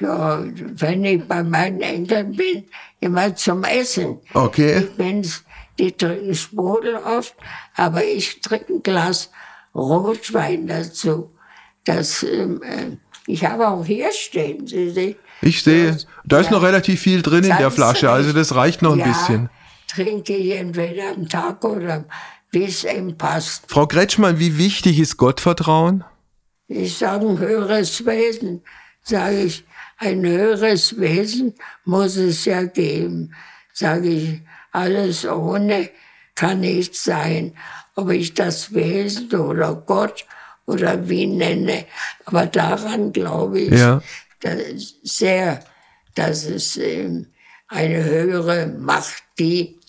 Ja, 0.00 0.42
wenn 0.56 1.04
ich 1.04 1.22
bei 1.24 1.42
meinen 1.42 1.80
Eltern 1.80 2.32
bin, 2.32 2.64
immer 3.00 3.34
zum 3.36 3.64
Essen. 3.64 4.18
Okay. 4.34 4.78
Ich 4.78 4.96
bin's, 4.96 5.44
die 5.78 5.92
trinken 5.92 6.34
Sprudel 6.34 6.96
oft, 6.96 7.34
aber 7.76 8.04
ich 8.04 8.40
trinke 8.40 8.74
ein 8.74 8.82
Glas 8.82 9.30
Rotwein 9.74 10.66
dazu. 10.66 11.30
Das 11.84 12.22
ähm, 12.22 12.60
äh, 12.62 12.96
ich 13.28 13.44
habe 13.44 13.68
auch 13.68 13.84
hier 13.84 14.10
stehen, 14.12 14.66
Sie 14.66 14.90
sehen. 14.90 15.16
Ich 15.42 15.62
sehe, 15.62 15.96
da 16.24 16.40
ist 16.40 16.46
ja, 16.46 16.52
noch 16.52 16.62
relativ 16.62 17.00
viel 17.00 17.22
drin 17.22 17.44
in 17.44 17.56
der 17.56 17.70
Flasche, 17.70 18.10
also 18.10 18.32
das 18.32 18.54
reicht 18.54 18.82
noch 18.82 18.94
ein 18.94 18.98
ja, 18.98 19.06
bisschen. 19.06 19.50
Trinke 19.86 20.34
ich 20.34 20.56
entweder 20.56 21.12
am 21.14 21.28
Tag 21.28 21.62
oder 21.64 22.04
wie 22.50 22.64
es 22.64 22.84
ihm 22.84 23.16
passt. 23.16 23.64
Frau 23.68 23.86
Gretschmann, 23.86 24.40
wie 24.40 24.58
wichtig 24.58 24.98
ist 24.98 25.18
Gottvertrauen? 25.18 26.04
Ich 26.68 26.98
sage 26.98 27.26
ein 27.26 27.38
höheres 27.38 28.04
Wesen, 28.04 28.62
sage 29.02 29.44
ich, 29.44 29.64
ein 29.96 30.24
höheres 30.24 31.00
Wesen 31.00 31.54
muss 31.84 32.16
es 32.16 32.44
ja 32.44 32.62
geben. 32.62 33.34
Sage 33.72 34.08
ich, 34.08 34.42
alles 34.70 35.26
ohne 35.26 35.88
kann 36.34 36.60
nicht 36.60 36.94
sein. 36.94 37.54
Ob 37.96 38.10
ich 38.10 38.34
das 38.34 38.74
Wesen 38.74 39.34
oder 39.34 39.74
Gott 39.74 40.26
oder 40.66 41.08
wie 41.08 41.26
nenne. 41.26 41.86
Aber 42.26 42.46
daran 42.46 43.12
glaube 43.12 43.60
ich 43.60 43.80
ja. 43.80 44.02
dass 44.40 44.60
sehr, 45.02 45.64
dass 46.14 46.44
es 46.44 46.76
ähm, 46.76 47.28
eine 47.66 48.04
höhere 48.04 48.66
Macht 48.66 49.22
gibt, 49.36 49.86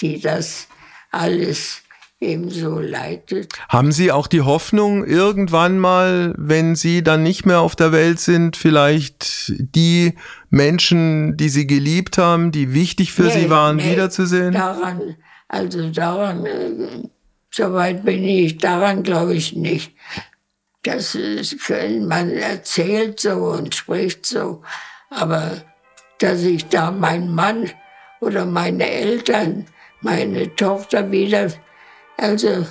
die 0.00 0.20
das 0.20 0.66
alles 1.10 1.81
ebenso 2.22 2.78
leitet. 2.78 3.52
Haben 3.68 3.92
Sie 3.92 4.12
auch 4.12 4.26
die 4.26 4.40
Hoffnung, 4.40 5.04
irgendwann 5.04 5.78
mal, 5.78 6.34
wenn 6.38 6.76
Sie 6.76 7.02
dann 7.02 7.22
nicht 7.22 7.44
mehr 7.44 7.60
auf 7.60 7.76
der 7.76 7.92
Welt 7.92 8.20
sind, 8.20 8.56
vielleicht 8.56 9.52
die 9.74 10.14
Menschen, 10.48 11.36
die 11.36 11.48
Sie 11.48 11.66
geliebt 11.66 12.18
haben, 12.18 12.52
die 12.52 12.72
wichtig 12.72 13.12
für 13.12 13.24
nee, 13.24 13.42
Sie 13.42 13.50
waren, 13.50 13.76
nee, 13.76 13.92
wiederzusehen? 13.92 14.52
Daran, 14.52 15.16
also 15.48 15.90
daran 15.90 16.46
äh, 16.46 17.08
Soweit 17.54 18.02
bin 18.04 18.24
ich, 18.24 18.56
daran 18.56 19.02
glaube 19.02 19.34
ich 19.34 19.54
nicht. 19.54 19.94
Das 20.84 21.14
ist, 21.14 21.56
man 22.00 22.30
erzählt 22.30 23.20
so 23.20 23.34
und 23.34 23.74
spricht 23.74 24.24
so, 24.24 24.62
aber 25.10 25.62
dass 26.18 26.42
ich 26.42 26.66
da 26.68 26.90
meinen 26.90 27.34
Mann 27.34 27.70
oder 28.20 28.46
meine 28.46 28.90
Eltern, 28.90 29.66
meine 30.00 30.56
Tochter 30.56 31.10
wieder, 31.10 31.48
also 32.16 32.66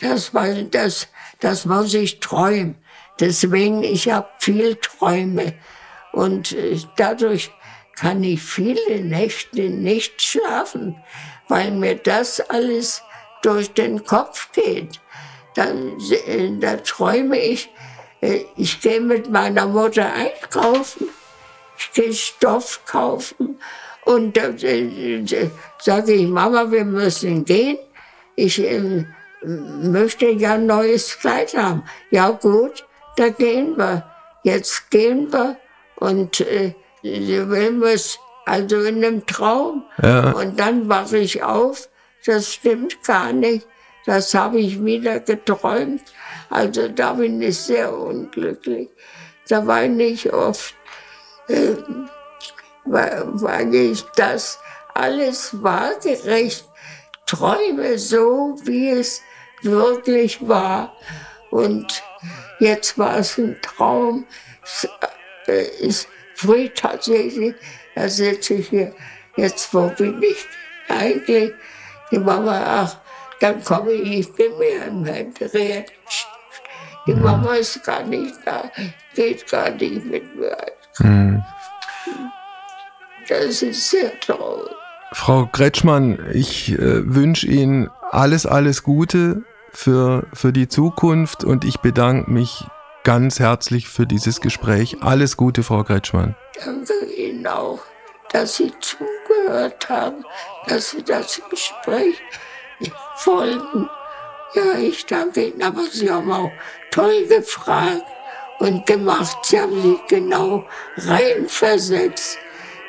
das, 0.00 0.34
war, 0.34 0.48
das, 0.48 1.08
das 1.40 1.64
muss 1.64 1.94
ich 1.94 2.20
träumen. 2.20 2.76
Deswegen, 3.20 3.82
ich 3.84 4.10
habe 4.10 4.28
viel 4.38 4.76
Träume 4.76 5.54
und 6.12 6.52
äh, 6.52 6.78
dadurch 6.96 7.52
kann 7.94 8.24
ich 8.24 8.42
viele 8.42 9.00
Nächte 9.04 9.68
nicht 9.68 10.20
schlafen 10.22 10.96
weil 11.52 11.70
mir 11.70 11.96
das 11.96 12.40
alles 12.40 13.02
durch 13.42 13.72
den 13.74 14.04
Kopf 14.04 14.50
geht. 14.52 15.00
Dann 15.54 15.98
äh, 16.26 16.50
da 16.58 16.76
träume 16.76 17.38
ich, 17.38 17.68
äh, 18.22 18.44
ich 18.56 18.80
gehe 18.80 19.02
mit 19.02 19.30
meiner 19.30 19.66
Mutter 19.66 20.10
einkaufen, 20.10 21.08
ich 21.76 21.92
gehe 21.92 22.14
Stoff 22.14 22.80
kaufen 22.86 23.60
und 24.04 24.36
da 24.36 24.48
äh, 24.48 25.50
sage 25.78 26.12
ich, 26.12 26.26
Mama, 26.28 26.70
wir 26.70 26.84
müssen 26.84 27.44
gehen. 27.44 27.78
Ich 28.34 28.58
äh, 28.60 29.04
möchte 29.42 30.26
ja 30.26 30.54
ein 30.54 30.66
neues 30.66 31.18
Kleid 31.18 31.56
haben. 31.56 31.84
Ja 32.10 32.30
gut, 32.30 32.84
da 33.16 33.28
gehen 33.28 33.76
wir. 33.76 34.04
Jetzt 34.44 34.90
gehen 34.90 35.32
wir 35.32 35.56
und 35.96 36.40
äh, 36.40 36.74
will 37.02 37.72
mir's 37.72 38.18
also 38.44 38.80
in 38.80 39.04
einem 39.04 39.24
Traum. 39.26 39.84
Ja. 40.02 40.32
Und 40.32 40.58
dann 40.58 40.88
wache 40.88 41.18
ich 41.18 41.42
auf, 41.42 41.88
das 42.26 42.52
stimmt 42.54 43.02
gar 43.04 43.32
nicht. 43.32 43.66
Das 44.04 44.34
habe 44.34 44.58
ich 44.58 44.84
wieder 44.84 45.20
geträumt. 45.20 46.02
Also 46.50 46.88
da 46.88 47.12
bin 47.12 47.40
ich 47.40 47.56
sehr 47.58 47.96
unglücklich. 47.96 48.88
Da 49.48 49.66
weine 49.66 50.02
ich 50.04 50.32
oft, 50.32 50.74
äh, 51.48 51.74
weil, 52.84 53.22
weil 53.34 53.74
ich 53.74 54.04
das 54.16 54.58
alles 54.94 55.62
waagerecht 55.62 56.68
träume, 57.26 57.98
so 57.98 58.56
wie 58.64 58.90
es 58.90 59.22
wirklich 59.62 60.46
war. 60.46 60.94
Und 61.50 62.02
jetzt 62.58 62.98
war 62.98 63.18
es 63.18 63.38
ein 63.38 63.56
Traum. 63.62 64.26
Es 64.64 64.88
äh, 65.46 65.86
ist 65.86 66.08
früh 66.34 66.68
tatsächlich 66.68 67.54
da 67.94 68.08
sitze 68.08 68.54
ich 68.54 68.68
hier, 68.68 68.94
jetzt 69.36 69.72
wo 69.74 69.88
bin 69.88 70.22
ich 70.22 70.46
eigentlich? 70.88 71.52
Die 72.10 72.18
Mama, 72.18 72.62
ach, 72.64 72.96
dann 73.40 73.62
komme 73.62 73.92
ich, 73.92 74.20
ich 74.20 74.32
bin 74.34 74.56
mir 74.58 74.84
im 74.86 75.04
Händchen. 75.04 75.84
Die 77.06 77.14
mhm. 77.14 77.22
Mama 77.22 77.54
ist 77.54 77.82
gar 77.84 78.02
nicht 78.04 78.34
da, 78.44 78.70
geht 79.14 79.48
gar 79.50 79.70
nicht 79.70 80.04
mit 80.04 80.36
mir. 80.36 80.56
Mhm. 81.00 81.42
Das 83.28 83.62
ist 83.62 83.90
sehr 83.90 84.18
traurig. 84.20 84.70
Frau 85.12 85.48
Gretschmann, 85.52 86.30
ich 86.32 86.72
äh, 86.72 87.14
wünsche 87.14 87.46
Ihnen 87.46 87.90
alles, 88.10 88.46
alles 88.46 88.82
Gute 88.82 89.42
für, 89.72 90.26
für 90.32 90.52
die 90.52 90.68
Zukunft 90.68 91.44
und 91.44 91.64
ich 91.64 91.80
bedanke 91.80 92.30
mich 92.30 92.64
ganz 93.04 93.40
herzlich 93.40 93.88
für 93.88 94.06
dieses 94.06 94.40
Gespräch. 94.40 95.02
Alles 95.02 95.36
Gute, 95.36 95.62
Frau 95.62 95.84
Gretschmann. 95.84 96.34
Danke 96.64 97.04
Ihnen 97.16 97.46
auch, 97.46 97.80
dass 98.30 98.56
Sie 98.56 98.72
zugehört 98.80 99.88
haben, 99.88 100.24
dass 100.66 100.90
Sie 100.90 101.02
das 101.02 101.40
Gespräch 101.50 102.20
folgen. 103.16 103.88
Ja, 104.54 104.78
ich 104.78 105.06
danke 105.06 105.46
Ihnen, 105.46 105.62
aber 105.62 105.82
Sie 105.90 106.10
haben 106.10 106.30
auch 106.30 106.50
toll 106.90 107.26
gefragt 107.26 108.04
und 108.58 108.86
gemacht. 108.86 109.36
Sie 109.44 109.60
haben 109.60 109.80
sich 109.80 110.06
genau 110.08 110.64
reinversetzt, 110.96 112.38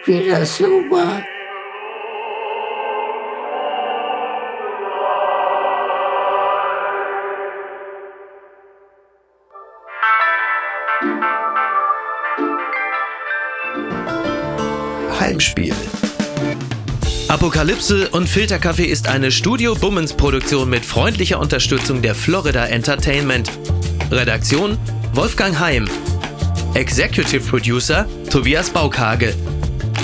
wie 0.06 0.30
das 0.30 0.58
so 0.58 0.66
war. 0.90 1.24
Heimspiel. 15.20 15.74
Apokalypse 17.30 18.10
und 18.10 18.28
Filterkaffee 18.28 18.86
ist 18.86 19.08
eine 19.08 19.32
Studio 19.32 19.74
Bummens 19.74 20.14
Produktion 20.14 20.70
mit 20.70 20.86
freundlicher 20.86 21.40
Unterstützung 21.40 22.02
der 22.02 22.14
Florida 22.14 22.66
Entertainment. 22.66 23.50
Redaktion 24.12 24.78
Wolfgang 25.14 25.58
Heim. 25.58 25.88
Executive 26.76 27.50
Producer 27.50 28.06
Tobias 28.30 28.70
Baukage. 28.70 29.34